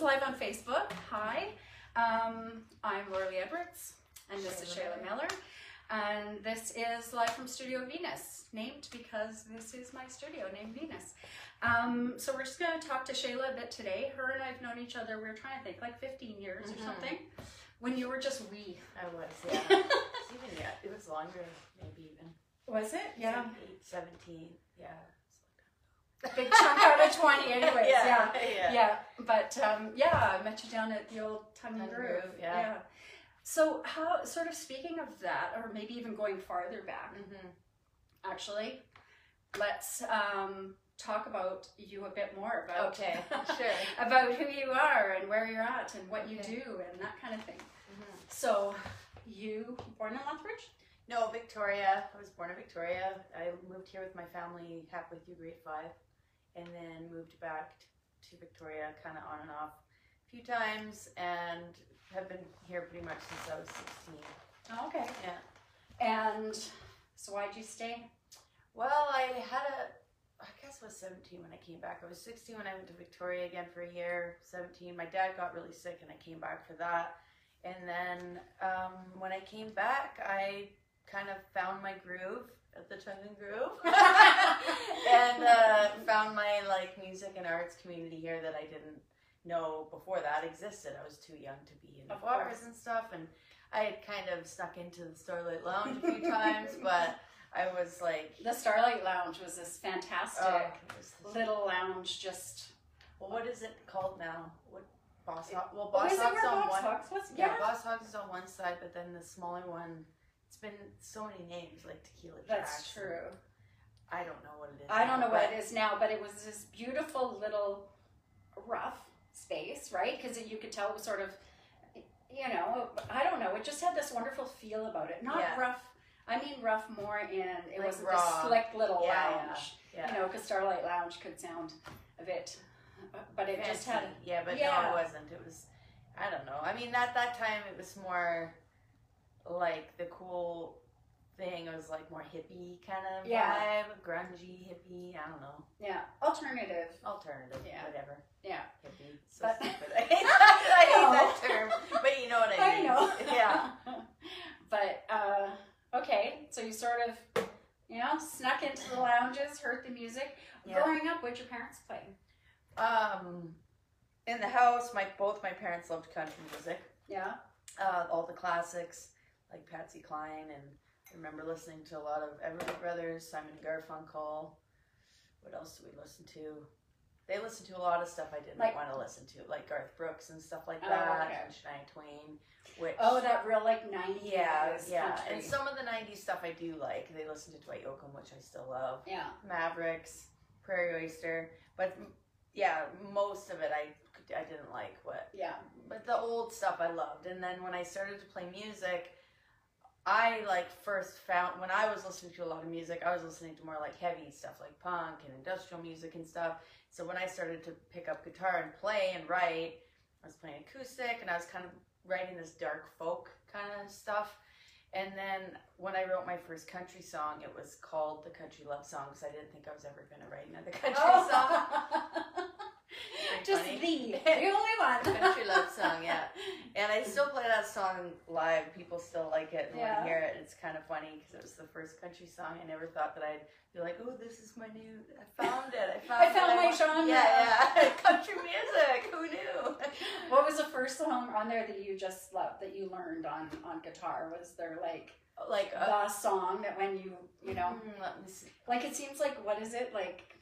[0.00, 0.92] live on Facebook.
[1.10, 1.48] Hi,
[1.96, 3.94] um, I'm Lorley Edwards,
[4.30, 5.28] and this is Shaela Miller.
[5.90, 11.14] And this is live from Studio Venus, named because this is my studio, named Venus.
[11.62, 14.12] Um, so we're just going to talk to Shaela a bit today.
[14.16, 16.76] Her and I've known each other, we are trying to think, like 15 years Mhm.
[16.78, 17.18] or something,
[17.80, 18.78] when you were just wee.
[19.00, 19.60] I was, yeah.
[19.70, 21.44] Even yeah, it was longer,
[21.80, 22.34] maybe even.
[22.66, 23.00] Was it?
[23.16, 24.88] It's like eight, 17, yeah.
[26.34, 28.30] Big chunk out of 20 anyways, yeah.
[28.34, 28.72] yeah.
[28.72, 32.22] Yeah, but um, yeah, I met you down at the old Tongue and Groove.
[32.22, 32.74] Groove, yeah.
[33.44, 37.46] So, how, sort of speaking of that, or maybe even going farther back, hmm
[38.24, 38.80] actually,
[39.58, 43.20] let's um, talk about you a bit more about Okay,
[43.56, 44.04] sure.
[44.06, 46.60] about who you are and where you're at and what you do
[46.90, 47.56] and that kind of thing.
[47.88, 48.74] hmm So,
[49.24, 50.68] you born in Lethbridge?
[51.08, 52.04] No, Victoria.
[52.14, 53.14] I was born in Victoria.
[53.34, 55.90] I moved here with my family halfway through grade five,
[56.56, 57.78] and then moved back
[58.30, 59.74] to Victoria, kind of on and off,
[60.26, 61.64] a few times, and
[62.14, 64.24] have been here pretty much since I was sixteen.
[64.72, 65.06] Oh, okay.
[65.24, 65.38] Yeah.
[66.00, 66.54] And
[67.16, 68.10] so, why'd you stay?
[68.74, 69.90] Well, I had a,
[70.40, 72.02] I guess I was 17 when I came back.
[72.04, 74.36] I was 16 when I went to Victoria again for a year.
[74.44, 77.16] 17, my dad got really sick and I came back for that.
[77.64, 80.68] And then um, when I came back, I
[81.10, 87.02] kind of found my groove at the Tongue and Groove and uh, found my like
[87.02, 89.00] music and arts community here that I didn't
[89.44, 90.92] know before that existed.
[91.00, 92.66] I was too young to be in Of bars course.
[92.66, 93.26] and stuff, and
[93.72, 97.18] I had kind of snuck into the Starlight Lounge a few times, but
[97.54, 102.68] I was like, The Starlight Lounge was this fantastic oh, was this- little lounge, just
[103.20, 104.52] well, what is it called now?
[104.70, 104.84] What
[105.26, 105.70] Boss Hog?
[105.74, 106.98] Well, Oh, Boss Hog's on one.
[107.36, 110.04] Yeah, Yeah, Boss Hogs is on one side, but then the smaller one.
[110.48, 113.28] It's been so many names, like Tequila that's true.
[114.10, 114.90] I don't know what it is.
[114.90, 117.86] I don't know what it is now, but it was this beautiful little
[118.66, 118.96] rough
[119.34, 120.20] space, right?
[120.20, 121.28] Because you could tell it was sort of,
[122.34, 123.54] you know, I don't know.
[123.54, 125.22] It just had this wonderful feel about it.
[125.22, 125.60] Not Yeah.
[125.60, 125.80] rough.
[126.26, 128.16] I mean rough more in it Like wasn't raw.
[128.16, 129.74] this slick little Yeah, lounge.
[129.94, 130.06] Yeah.
[130.12, 131.72] You know, because Starlight Lounge could sound
[132.18, 132.56] a bit,
[133.36, 134.04] but it just had.
[134.24, 134.60] Yeah, but no,
[134.90, 135.30] it wasn't.
[135.32, 135.66] It was,
[136.18, 136.58] I don't know.
[136.62, 138.52] I mean, at that time, it was more
[139.50, 140.78] like the cool
[141.36, 141.66] thing.
[141.66, 143.54] It was like more hippie kind of Yeah.
[143.84, 145.16] vibe, grungy hippie.
[145.16, 146.88] I don't know, Yeah, alternative.
[147.04, 147.84] alternative, Yeah.
[147.84, 148.16] whatever.
[148.42, 148.62] Yeah.
[148.84, 149.16] Hippie.
[149.28, 149.92] So But- stupid.
[149.96, 151.12] I hate that, I hate No.
[151.12, 151.72] that term,
[152.02, 152.60] but you know what I mean.
[152.60, 152.86] I mean.
[152.86, 153.12] know.
[153.32, 153.70] Yeah.
[154.70, 155.50] but uh,
[155.98, 157.48] okay, so you sort of,
[157.88, 160.36] you know, snuck into the lounges, heard the music.
[160.64, 160.82] Yeah.
[160.82, 162.02] Growing up, what'd your parents play?
[162.76, 163.54] Um,
[164.26, 166.80] in the house, my both my parents loved country music.
[167.08, 167.34] Yeah.
[167.80, 169.10] uh, all the classics
[169.50, 170.62] like Patsy Cline, and
[171.12, 174.50] I remember listening to a lot of Everly Brothers, Simon and Garfunkel.
[175.42, 176.66] What else do we listen to?
[177.26, 179.68] They listened to a lot of stuff I didn't Like- want to listen to, like
[179.68, 181.40] Garth Brooks and stuff like Oh, that, okay.
[181.44, 182.38] and Shania Twain.
[182.78, 185.34] Which Oh, that real like '90s yeah, yeah, country.
[185.34, 187.12] and some of the '90s stuff I do like.
[187.14, 189.02] They listen to Dwight Yoakam, which I still love.
[189.06, 189.30] yeah.
[189.42, 190.28] Mavericks,
[190.62, 191.96] Prairie Oyster, but
[192.54, 193.94] yeah, most of it I
[194.36, 194.96] I didn't like.
[195.04, 195.56] What Yeah.
[195.88, 197.26] but the old stuff I loved.
[197.26, 199.10] And then when I started to play music,
[200.08, 203.22] I like first found when I was listening to a lot of music, I was
[203.22, 206.62] listening to more like heavy stuff like punk and industrial music and stuff.
[206.88, 209.74] So when I started to pick up guitar and play and write,
[210.24, 211.70] I was playing acoustic and I was kind of
[212.06, 214.38] writing this dark folk kind of stuff.
[214.94, 218.86] And then when I wrote my first country song, it was called the Country Love
[218.86, 221.28] Song because I didn't think I was ever going to write another country oh.
[221.28, 222.24] song.
[223.44, 224.12] Very Just funny.
[224.14, 225.16] the the only one.
[225.16, 226.24] country love song, yeah.
[226.74, 228.74] And I still play that song live.
[228.76, 230.36] People still like it and want to hear it.
[230.40, 232.58] It's kind of funny because it was the first country song.
[232.62, 233.42] I never thought that I'd
[233.74, 235.00] be like, "Oh, this is my new.
[235.18, 236.02] I found it.
[236.02, 236.22] I found.
[236.22, 236.28] It.
[236.28, 237.90] I found my want." genre." Yeah, yeah.
[238.02, 239.12] country music.
[239.12, 239.76] Who knew?
[240.28, 243.48] What was the first song on there that you just loved that you learned on
[243.64, 244.30] on guitar?
[244.38, 245.10] Was there like
[245.48, 247.12] like, uh, the song that when you
[247.46, 248.48] you know mm, let me see.
[248.66, 250.34] like it seems like what is it like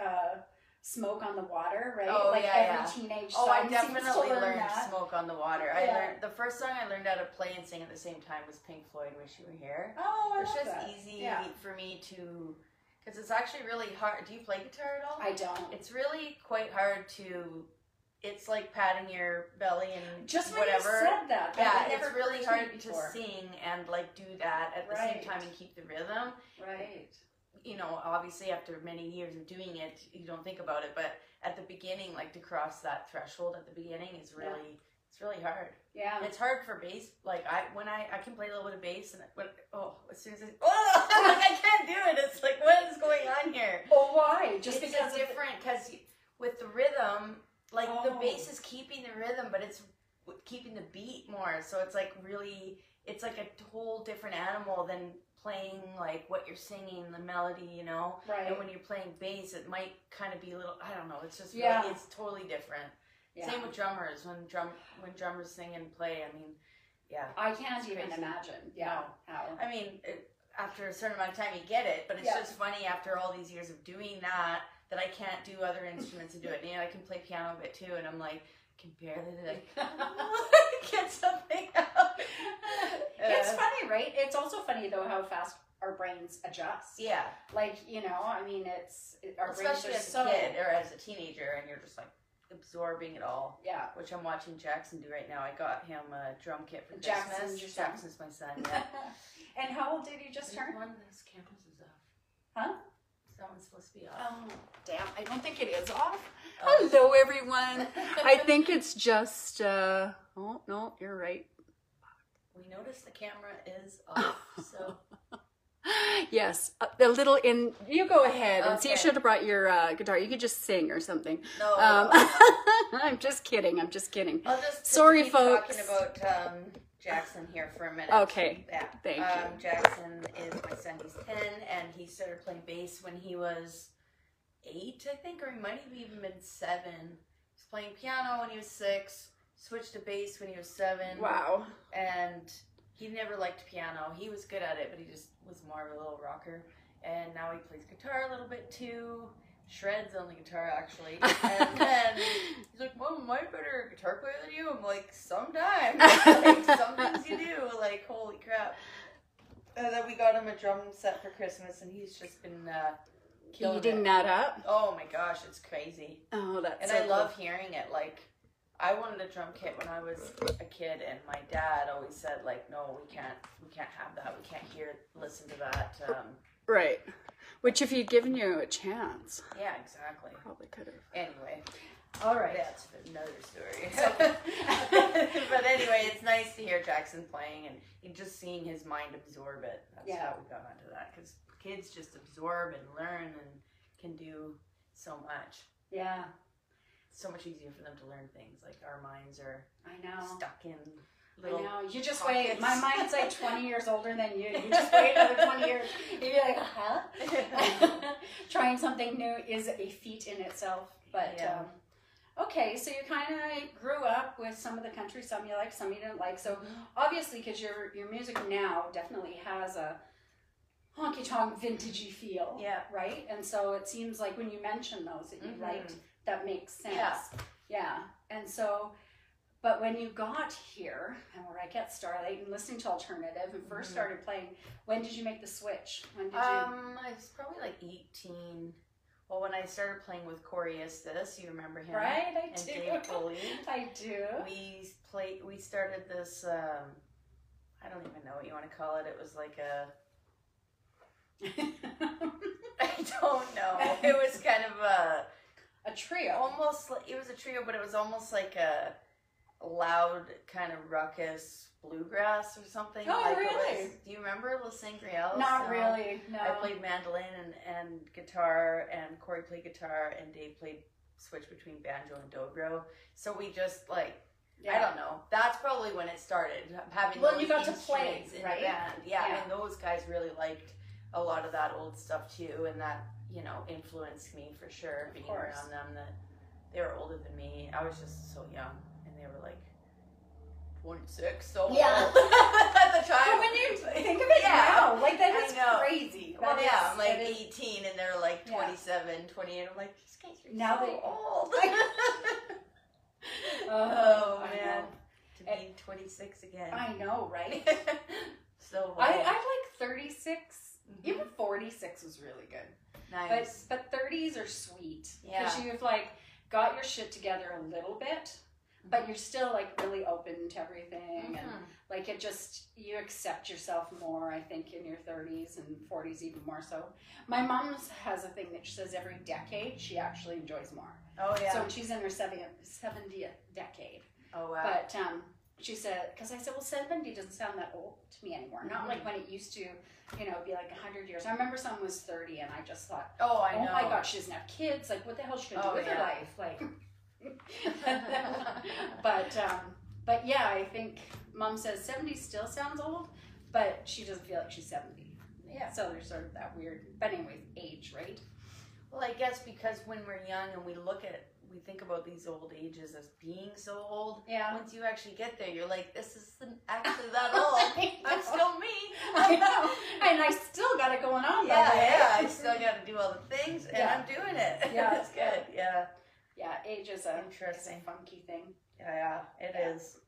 [0.00, 0.36] uh
[0.84, 2.76] smoke on the water right Oh, like yeah, every
[3.06, 3.16] yeah.
[3.16, 4.88] teenage Oh, I definitely learn learned that.
[4.90, 7.64] "Smoke on the Water." I learned the first song I learned how to play and
[7.66, 9.10] sing at the same time was Pink Floyd.
[9.16, 10.90] "Wish You Were Here." oh I just that.
[10.98, 11.44] easy Yeah.
[11.60, 12.54] for me to,
[13.04, 14.24] because it's actually really hard.
[14.26, 15.18] Do you play guitar at all?
[15.20, 17.64] I don't It's really quite hard to.
[18.24, 20.90] It's like patting your belly and just whatever.
[21.00, 24.88] you said that, that yeah, it's really hard to sing and like do that at
[24.88, 25.14] the Right.
[25.14, 26.32] same time and keep the rhythm.
[26.60, 27.08] right
[27.64, 31.20] You know, obviously after many years of doing it, you don't think about it, but
[31.44, 34.46] at the beginning, like to cross that threshold at the beginning is Yeah.
[34.48, 34.78] really
[35.10, 35.68] it's really hard.
[35.94, 37.08] yeah And it's hard for bass.
[37.24, 39.92] Like I when I I can play a little bit of bass and but oh
[40.10, 40.92] as soon as I oh
[41.28, 42.18] like I can't do it.
[42.26, 43.84] It's like what is going on here?
[43.92, 45.90] oh why just it's because of the- different because
[46.40, 47.36] with the rhythm,
[47.72, 48.18] like the Oh.
[48.18, 49.82] bass is keeping the rhythm, but it's
[50.44, 51.60] keeping the beat more.
[51.64, 56.56] So it's like really, it's like a whole different animal than playing like what you're
[56.56, 58.16] singing, the melody, you know.
[58.28, 58.46] Right.
[58.48, 60.76] And when you're playing bass, it might kind of be a little.
[60.82, 61.18] I don't know.
[61.24, 61.80] It's just Yeah.
[61.80, 62.90] really, it's totally different.
[63.34, 63.50] yeah.
[63.50, 64.24] Same with drummers.
[64.24, 64.68] When drum
[65.00, 66.50] when drummers sing and play, I mean,
[67.10, 67.26] yeah.
[67.36, 68.20] I can't even crazy.
[68.22, 68.72] imagine.
[68.76, 69.02] Yeah.
[69.26, 69.46] How.
[69.60, 72.04] I mean, it, after a certain amount of time, you get it.
[72.08, 72.38] But it's Yeah.
[72.38, 74.60] just funny after all these years of doing that
[74.90, 76.62] that I can't do other instruments and do it.
[76.62, 78.42] You know, I can play piano a bit too, and I'm like,
[78.78, 79.68] can barely like
[80.90, 82.20] get something out.
[83.18, 84.12] it's Uh, funny, right?
[84.16, 86.98] It's also funny though how fast our brains adjust.
[86.98, 87.24] yeah,
[87.54, 90.54] Like you know, I mean, it's it, our especially brains as are a so kid
[90.58, 92.08] or as a teenager, and you're just like
[92.52, 93.60] absorbing it all.
[93.64, 93.86] yeah.
[93.96, 95.40] Which I'm watching Jackson do right now.
[95.40, 97.60] I got him a drum kit for Jackson's Christmas.
[97.60, 97.84] your son?
[97.86, 98.50] Jackson's my son.
[98.68, 98.82] Yeah.
[99.60, 100.74] and how old did you just turn?
[100.74, 102.56] One of those cameras is off.
[102.56, 102.72] Huh?
[103.38, 104.14] That one's supposed to be off.
[104.20, 104.44] Oh,
[104.86, 105.08] damn!
[105.18, 106.18] I don't think it is off.
[106.64, 106.88] Oh.
[106.92, 107.88] Hello, everyone.
[108.24, 109.60] I think it's just.
[109.60, 111.44] uh Oh no, you're right.
[112.54, 114.96] We noticed the camera is off, so
[116.30, 117.72] Yes, a, a little in.
[117.88, 118.90] You go ahead and see.
[118.90, 120.18] You should have brought your uh, guitar.
[120.18, 121.38] You could just sing or something.
[121.58, 121.74] no.
[121.74, 122.08] Um,
[123.02, 123.80] I'm just kidding.
[123.80, 124.40] I'm just kidding.
[124.46, 125.76] I'll just Sorry, folks.
[125.76, 126.58] Talking about um,
[127.02, 128.14] Jackson here for a minute.
[128.14, 128.64] Okay.
[128.68, 128.86] Yeah.
[129.02, 129.62] Thank um, you.
[129.62, 130.94] Jackson is my son.
[131.02, 133.88] He's ten, and he started playing bass when he was
[134.64, 136.92] eight, I think, or he might have even been seven.
[137.00, 139.28] He was playing piano when he was six.
[139.68, 141.18] Switched to bass when he was seven.
[141.20, 141.66] Wow.
[141.92, 142.52] and
[142.94, 144.12] he never liked piano.
[144.16, 146.62] He was good at it, but he just was more of a little rocker.
[147.04, 149.22] And now he plays guitar a little bit too.
[149.68, 151.18] Shreds on the guitar actually.
[151.22, 155.08] And then he's like, "Mom, am I a better guitar player than you?" I'm like,
[155.12, 158.76] "Sometimes, like, some things you do." Like, holy crap!
[159.76, 162.90] And then we got him a drum set for Christmas, and he's just been uh,
[163.52, 164.04] killing Eating it.
[164.04, 164.62] that up.
[164.68, 166.18] Oh my gosh, it's crazy.
[166.32, 166.82] Oh, that's.
[166.82, 167.08] And so I cool.
[167.10, 167.86] love hearing it.
[167.92, 168.20] Like,
[168.82, 172.40] I wanted a drum kit when I was a kid, and my dad always said,
[172.44, 174.36] like, no, we can't, we can't have that.
[174.42, 176.00] We can't hear, listen to that.
[176.08, 176.26] Um,
[176.66, 177.00] Right.
[177.60, 180.30] Which, if he'd given you a chance, yeah, exactly.
[180.42, 180.94] probably could have.
[181.14, 181.62] Anyway,
[182.24, 182.56] All right.
[182.56, 183.90] that's another story.
[185.50, 189.62] but anyway, it's nice to hear Jackson playing and and just seeing his mind absorb
[189.64, 189.82] it.
[189.94, 190.20] That's Yeah.
[190.30, 193.60] how we got onto that because kids just absorb and learn and
[194.00, 194.54] can do
[194.94, 195.58] so much.
[195.92, 196.51] Yeah, It's
[197.12, 198.58] so much easier for them to learn things.
[198.64, 200.24] Like our minds are I know.
[200.36, 200.74] stuck in
[201.38, 201.80] I little know.
[201.90, 202.60] You just wait.
[202.60, 204.48] My mind's like 20 years older than you.
[204.48, 205.86] You just wait another 20 years.
[206.10, 207.00] You'd be like, huh?
[208.50, 210.88] Trying something new is a feat in itself.
[211.12, 211.60] But Yeah.
[211.60, 215.54] um, okay, so you kind of grew up with some of the country, some you
[215.54, 216.38] like, some you didn't like.
[216.38, 216.58] So
[216.96, 219.96] obviously, because your your music now definitely has a
[220.98, 222.80] honky tonk vintagey feel, Yeah.
[222.92, 223.26] right?
[223.30, 225.60] And so it seems like when you mention those that you Mhm.
[225.60, 225.94] liked,
[226.26, 226.94] that makes sense.
[226.94, 227.18] Yeah.
[227.68, 227.98] Yeah.
[228.30, 228.90] And so,
[229.62, 233.62] but when you got here, and where I get started and listening to alternative and
[233.68, 233.92] 1st Mhm.
[233.92, 236.04] started playing, when did you make the switch?
[236.14, 236.40] When did you?
[236.40, 238.74] Um, I was probably like 18.
[239.28, 241.94] Well, when I started playing with Corey Estes, you remember him?
[241.94, 242.72] right, I And do.
[242.72, 243.38] Dave Foley.
[243.68, 244.26] I do.
[244.44, 245.42] We played.
[245.44, 246.44] We started this.
[246.44, 246.94] Um,
[247.84, 249.06] I don't even know what you want to call it.
[249.06, 249.86] It was like a.
[252.80, 253.96] I don't know.
[254.02, 255.26] It was kind of a
[255.86, 256.32] a trio.
[256.34, 256.90] almost.
[256.90, 258.92] Like, it was a trio, but it was almost like a
[259.64, 263.06] loud kind of ruckus bluegrass or something.
[263.08, 263.82] Oh, like really?
[263.84, 265.36] Was, do you remember Los Sangriels?
[265.38, 265.70] Not No.
[265.70, 266.22] really.
[266.30, 266.38] No.
[266.38, 270.78] I played mandolin and, and guitar, and Corey played guitar, and Dave played
[271.16, 272.82] switch between banjo and dobro.
[273.14, 274.14] So we just like
[274.70, 275.20] I don't know.
[275.32, 277.20] That's probably when it started having.
[277.20, 278.60] Well, you got to play, in right?
[278.60, 278.92] the band.
[279.04, 279.42] Yeah, Yeah.
[279.42, 280.72] and those guys really liked
[281.14, 285.06] a lot of that old stuff too, and that you know influenced me for sure.
[285.08, 285.54] Of being course.
[285.56, 286.12] around them, that
[286.74, 287.70] they were older than me.
[287.78, 289.58] I was just so young, and they were like
[290.82, 291.50] twenty six.
[291.50, 292.06] So Yeah.
[292.06, 292.16] old
[292.76, 293.24] at the time.
[293.26, 294.74] But when you think of it Yeah.
[294.76, 296.36] now, like that is crazy.
[296.40, 298.54] Well, That yeah, is- I'm like that is- 18 and they're like Yeah.
[298.56, 299.68] 27, 28.
[299.70, 301.54] I'm like, these guys are Now so they- old.
[303.68, 304.84] Oh, oh, man.
[305.38, 306.70] To be 26 again.
[306.74, 307.66] I know, right?
[308.58, 310.78] so I, I like 36.
[310.90, 311.04] Mhm.
[311.08, 312.66] Even 46 was really good.
[313.12, 313.64] Nice.
[313.68, 315.44] But but 30s are sweet Yeah.
[315.44, 316.08] because you've like
[316.50, 318.36] got your shit together a little bit,
[318.84, 321.62] but you're still like really open to everything and Mhm.
[321.88, 324.32] like it just you accept yourself more.
[324.32, 326.84] I think in your 30s and 40s even more so.
[327.28, 330.92] My mom's has a thing that she says every decade she actually enjoys more.
[331.18, 331.52] Oh, yeah.
[331.52, 334.00] So she's in her 70th, 70th decade.
[334.34, 334.62] oh, wow.
[334.64, 335.22] But um,
[335.62, 338.64] she said, because I said, well, 70 doesn't sound that old to me anymore.
[338.68, 341.24] Not like when it used to, you know, be like 100 years.
[341.26, 343.72] I remember someone was 30 and I just thought, oh, I oh know.
[343.72, 344.90] my God, she doesn't have kids.
[344.90, 346.34] Like, what the hell is she going to Oh, do with her life?
[346.38, 346.62] Like,
[349.02, 349.60] but um,
[350.04, 350.98] but yeah, I think
[351.34, 353.08] mom says 70 still sounds old,
[353.52, 355.12] but she doesn't feel like she's 70.
[355.48, 355.70] Yeah.
[355.70, 358.18] So there's sort of that weird, but anyways, age, right?
[358.90, 362.26] Well, I guess because when we're young and we look at, we think about these
[362.26, 364.22] old ages as being so old.
[364.28, 364.54] Yeah.
[364.54, 367.60] Once you actually get there, you're like, this isn't actually that old.
[368.04, 368.74] I'm still me.
[369.16, 369.70] I know.
[370.08, 371.46] And I still got it going on.
[371.46, 372.16] Yeah, yeah.
[372.20, 373.94] I still got to do all the things, and Yeah.
[374.00, 374.58] I'm doing it.
[374.74, 375.00] Yeah.
[375.00, 375.42] it's good.
[375.54, 375.86] Yeah,
[376.36, 377.82] Yeah, age is a, is a Interesting.
[377.84, 378.44] funky thing.
[378.80, 378.94] yeah,
[379.40, 379.46] yeah.
[379.46, 379.74] It Yeah.
[379.74, 379.98] is.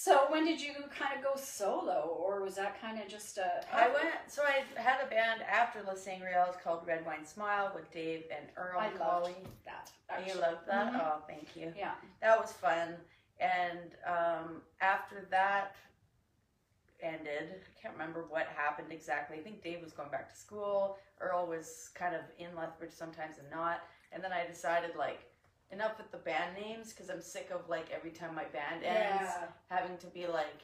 [0.00, 3.50] So when did you kind of go solo, or was that kind of just a?
[3.74, 4.14] I went.
[4.28, 6.46] So I had a band after La Sangria.
[6.46, 9.34] It's called Red Wine Smile with Dave and Earl I loved
[9.66, 9.90] that.
[10.08, 10.40] Oh, you actually.
[10.40, 10.92] loved that?
[10.92, 11.00] Mhm.
[11.00, 11.74] Oh, thank you.
[11.76, 11.94] Yeah.
[12.22, 12.94] That was fun.
[13.40, 15.74] And um, after that
[17.02, 19.38] ended, I can't remember what happened exactly.
[19.38, 20.96] I think Dave was going back to school.
[21.20, 23.80] Earl was kind of in Lethbridge sometimes and not.
[24.12, 25.27] And then I decided, like,
[25.70, 29.30] enough with the band names because I'm sick of, like, every time my band ends,
[29.30, 29.48] Yeah.
[29.68, 30.62] having to be like,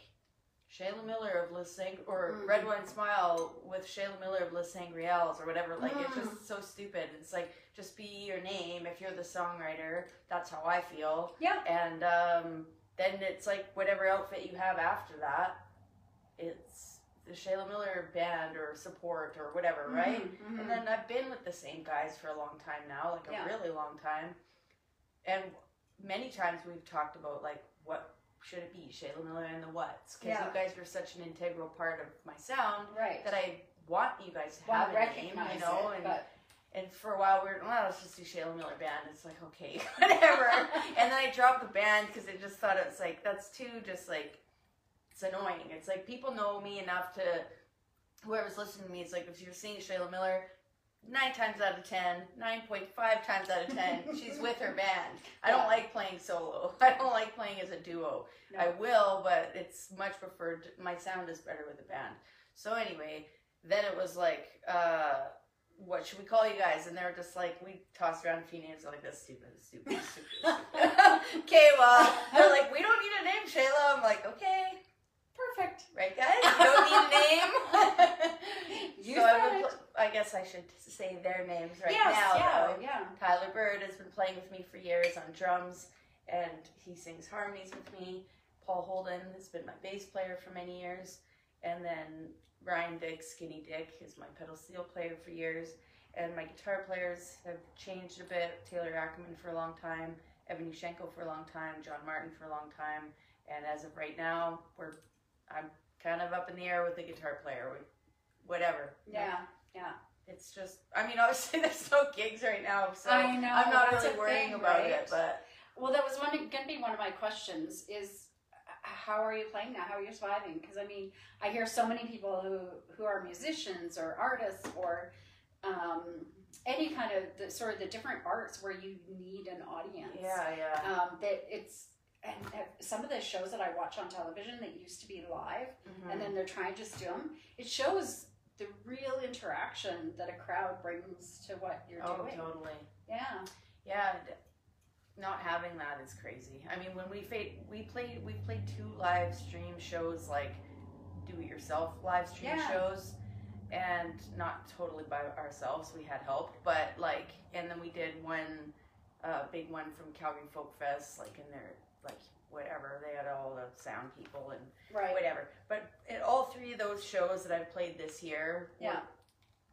[0.73, 2.49] Shaela Miller of Les Sang or Mm.
[2.49, 5.77] Red Wine Smile with Shaela Miller of Les Sangriels or whatever.
[5.77, 6.25] Like it's Mm.
[6.33, 7.11] just so stupid.
[7.15, 10.07] It's like just be your name if you're the songwriter.
[10.29, 11.37] That's how I feel.
[11.39, 11.63] Yeah.
[11.65, 15.59] And um, then it's like whatever outfit you have after that,
[16.39, 20.23] it's the Shaela Miller band or support or whatever, right?
[20.43, 20.61] Mhm, mhm.
[20.61, 23.33] And then I've been with the same guys for a long time now, like a
[23.33, 23.47] Yeah.
[23.47, 24.35] really long time.
[25.27, 25.43] And
[26.03, 30.17] many times we've talked about like what should it be, Shaela Miller and the What's,
[30.17, 30.47] because Yeah.
[30.47, 33.25] you guys were such an integral part of my sound right.
[33.25, 35.91] that I want you guys to Well, have a name, you know.
[35.91, 36.29] it, and but
[36.75, 39.09] and for a while we were, well, let's just do Shaela Miller band.
[39.11, 40.51] It's like okay, whatever.
[40.99, 44.09] and then I dropped the band because I just thought it's like that's too just
[44.09, 44.39] like
[45.11, 45.71] it's annoying.
[45.71, 47.23] It's like people know me enough to
[48.25, 49.01] whoever's listening to me.
[49.01, 50.43] It's like if you're seeing Shaela Miller,
[51.11, 54.73] nine times out of ten, nine point five times out of ten, she's with her
[54.75, 55.19] band.
[55.43, 56.73] I don't like playing solo.
[56.81, 58.27] I don't like playing as a duo.
[58.53, 58.59] No.
[58.59, 60.65] I will, but it's much preferred.
[60.83, 62.15] My sound is better with a band.
[62.55, 63.27] So anyway,
[63.63, 64.49] then it was like.
[64.69, 65.15] uh
[65.77, 66.87] what should we call you guys?
[66.87, 68.83] And they're just like, we tossed around a few names.
[68.83, 70.31] They're like, that's stupid, that's stupid, that's stupid.
[70.39, 73.97] stupid." okay, well, they're like, we don't need a name, Shaela.
[73.97, 74.84] I'm like, okay,
[75.57, 75.85] perfect.
[75.97, 76.35] right, guys?
[76.43, 78.31] You don't need a name.
[79.03, 82.15] You so I, said would pl- I guess I should say their names right yes,
[82.15, 82.39] now.
[82.39, 82.83] yeah, though.
[82.83, 83.01] yeah.
[83.21, 85.89] Tyler Bird has been playing with me for years on drums,
[86.27, 86.51] and
[86.83, 88.23] he sings harmonies with me.
[88.67, 91.19] Paul Holden has been my bass player for many years,
[91.63, 92.31] and then
[92.65, 95.69] Ryan Dick, Skinny Dick, is my pedal steel player for years.
[96.17, 98.65] And my guitar players have changed a bit.
[98.71, 100.15] Taylor Ackerman for a long time,
[100.49, 103.13] Evan Yushenko for a long time, John Martin for a long time,
[103.55, 104.93] and as of right now, we're
[105.51, 105.67] I'm
[106.03, 107.71] kind of up in the air with the guitar player.
[107.73, 107.79] We,
[108.47, 108.95] whatever.
[109.07, 109.37] Yeah,
[109.75, 109.93] yeah.
[110.27, 113.93] It's just, I mean, obviously there's no gigs right now, so I know, I'm not
[113.93, 114.91] really worrying thing, about right?
[114.91, 115.09] it.
[115.11, 115.45] But
[115.77, 117.85] Well, that was one going to be one of my questions.
[117.89, 118.29] Is
[118.83, 119.85] how are you playing now?
[119.89, 120.59] How are you surviving?
[120.61, 121.11] Because I mean,
[121.43, 122.59] I hear so many people who
[122.97, 125.13] who are musicians or artists or
[125.63, 126.03] um,
[126.67, 130.17] any kind of the, sort of the different arts where you need an audience.
[130.21, 131.87] yeah, yeah, Um, that it's
[132.25, 132.37] and
[132.81, 136.13] some of the shows that I watch on television that used to be live Mhm.
[136.13, 137.37] and then they're trying to just do them.
[137.59, 138.27] It shows
[138.57, 142.41] the real interaction that a crowd brings to what you're oh, doing.
[142.41, 142.79] Oh, totally.
[143.09, 143.45] Yeah.
[143.85, 144.17] Yeah,
[145.19, 146.65] not having that is crazy.
[146.71, 150.55] I mean, when we played, we played, we played two live stream shows, like
[151.27, 152.71] do it yourself live stream Yeah.
[152.71, 153.15] shows,
[153.71, 155.93] and not totally by ourselves.
[155.95, 158.73] We had help, but like, and then we did one
[159.25, 161.73] uh, big one from Calgary Folk Fest, like in their
[162.05, 162.19] like
[162.51, 164.61] whatever they had all the sound people and
[164.95, 165.13] Right.
[165.13, 165.49] whatever.
[165.69, 169.01] But in all three of those shows that I've played this year, were- Yeah.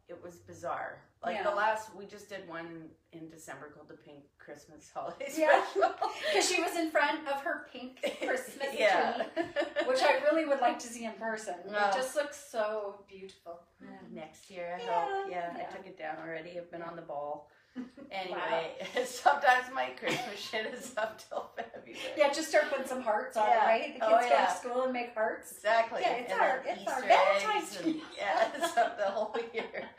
[0.07, 0.99] it was bizarre.
[1.23, 1.43] Like Yeah.
[1.43, 5.63] the last, we just did one in December called the Pink Christmas Holiday Yeah.
[5.65, 5.93] Special.
[6.33, 9.21] Because she was in front of her pink Christmas yeah.
[9.35, 9.43] tree,
[9.85, 11.55] which I really would like to see in person.
[11.69, 11.89] Yeah.
[11.91, 13.59] It just looks so beautiful.
[14.09, 15.05] Next year, I Yeah.
[15.23, 15.29] hope.
[15.31, 15.55] Yeah.
[15.59, 16.57] I took it down already.
[16.57, 17.47] I've been on the ball.
[18.11, 18.71] Anyway,
[19.05, 21.97] sometimes my Christmas shit is up till February.
[22.17, 23.65] Yeah, just start putting some hearts on, Yeah.
[23.65, 23.97] right?
[23.99, 24.45] The Oh, kids go yeah.
[24.47, 25.51] to school and make hearts.
[25.53, 26.01] Exactly.
[26.01, 28.03] Yeah, it's and our- then it's our Easter Valentine's and- tree.
[28.17, 29.89] Yeah, it's up the whole year.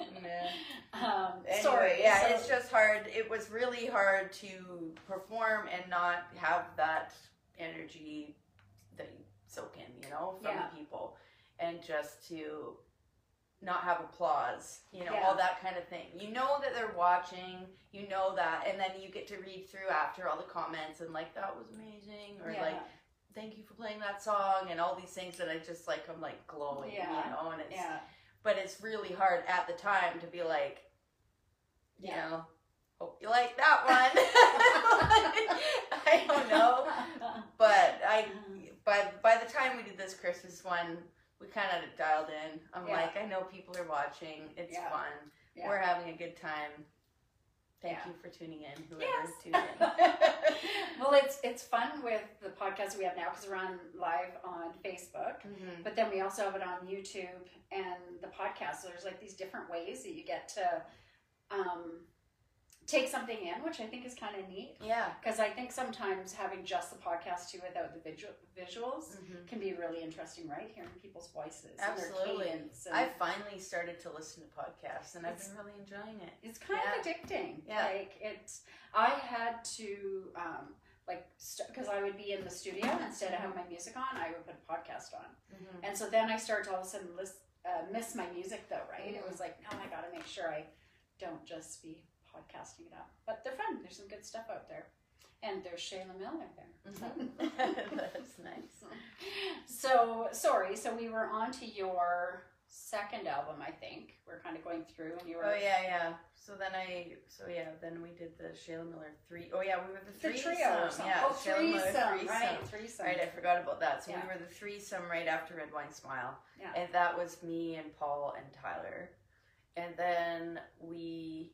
[0.00, 0.48] Yeah.
[0.94, 1.96] Um, Anyway, sorry.
[2.00, 3.06] yeah, so- it's just hard.
[3.06, 7.14] It was really hard to perform and not have that
[7.56, 8.34] energy
[8.96, 10.66] that you soak in, you know, from Yeah.
[10.76, 11.16] people,
[11.60, 12.76] and just to
[13.64, 15.26] not have applause, you know, Yeah.
[15.26, 16.06] all that kind of thing.
[16.14, 19.88] You know that they're watching, you know that, and then you get to read through
[19.88, 22.62] after all the comments and like that was amazing, or yeah.
[22.62, 22.82] like
[23.34, 26.08] thank you for playing that song, and all these things that I just like.
[26.08, 27.24] I'm like glowing, Yeah.
[27.24, 27.80] you know, and it's
[28.42, 30.82] but it's really hard at the time to be like,
[31.98, 32.44] you know,
[33.00, 34.24] hope you like that one.
[36.06, 36.86] I don't know,
[37.58, 38.66] but I mm-hmm.
[38.84, 40.98] by by the time we did this Christmas one,
[41.44, 42.60] we kind of dialed in.
[42.72, 42.94] I'm Yeah.
[43.02, 44.52] like, I know people are watching.
[44.56, 44.88] It's Yeah.
[44.90, 45.12] fun.
[45.54, 45.68] Yeah.
[45.68, 46.86] We're having a good time.
[47.80, 49.30] Thank you for tuning in, whoever Yes.
[49.42, 49.78] tuned in.
[51.00, 54.72] well, it's it's fun with the podcast we have now because we're on live on
[54.82, 55.82] Facebook, Mhm.
[55.84, 58.76] but then we also have it on YouTube and the podcast.
[58.76, 60.82] So there's like these different ways that you get to
[61.50, 62.06] um,
[62.86, 64.76] take something in, which I think is kind of neat.
[64.80, 65.12] Yeah.
[65.20, 69.46] Because I think sometimes having just the podcast too without the visual, visuals Mhm.
[69.48, 70.70] can be really interesting, right?
[70.74, 72.44] Hearing people's voices, and their Absolutely.
[72.46, 76.32] cadence and I finally started to listen to podcasts, and I've been really enjoying it.
[76.42, 76.94] It's kind Yeah.
[77.00, 77.62] of addicting.
[77.66, 77.84] Yeah.
[77.86, 78.62] Like it's,
[78.92, 80.76] I had to um,
[81.06, 81.26] like
[81.68, 84.44] because I would be in the studio instead of having my music on, I would
[84.46, 85.84] put a podcast on, Mm-hmm.
[85.84, 88.68] and so then I started to all of a sudden list, uh, miss my music
[88.68, 88.84] though.
[88.90, 89.14] Right?
[89.14, 89.30] It Mhm.
[89.30, 90.66] was like, oh, I got to make sure I
[91.18, 92.02] don't just be
[92.34, 93.10] podcasting it up.
[93.26, 93.82] But they're fun.
[93.82, 94.86] There's some good stuff out there,
[95.42, 96.92] and there's Shaela Miller there.
[96.92, 97.96] Mm-hmm.
[97.96, 98.84] That's nice.
[99.66, 100.76] So sorry.
[100.76, 104.14] So we were on to your second album, I think.
[104.26, 106.12] We're kind of going through, and you were Oh yeah, yeah.
[106.34, 109.50] So then I, so yeah, then we did the Shaela Miller three.
[109.54, 110.54] Oh yeah, we were the the trio.
[110.58, 112.58] Yeah, oh, Shaela Miller threesome, right?
[112.68, 113.06] Threesome.
[113.06, 114.04] Right, I forgot about that.
[114.04, 114.20] So Yeah.
[114.22, 116.36] we were the threesome right after Red Wine Smile.
[116.60, 116.72] Yeah.
[116.76, 119.10] And that was me and Paul and Tyler.
[119.76, 121.52] And then we,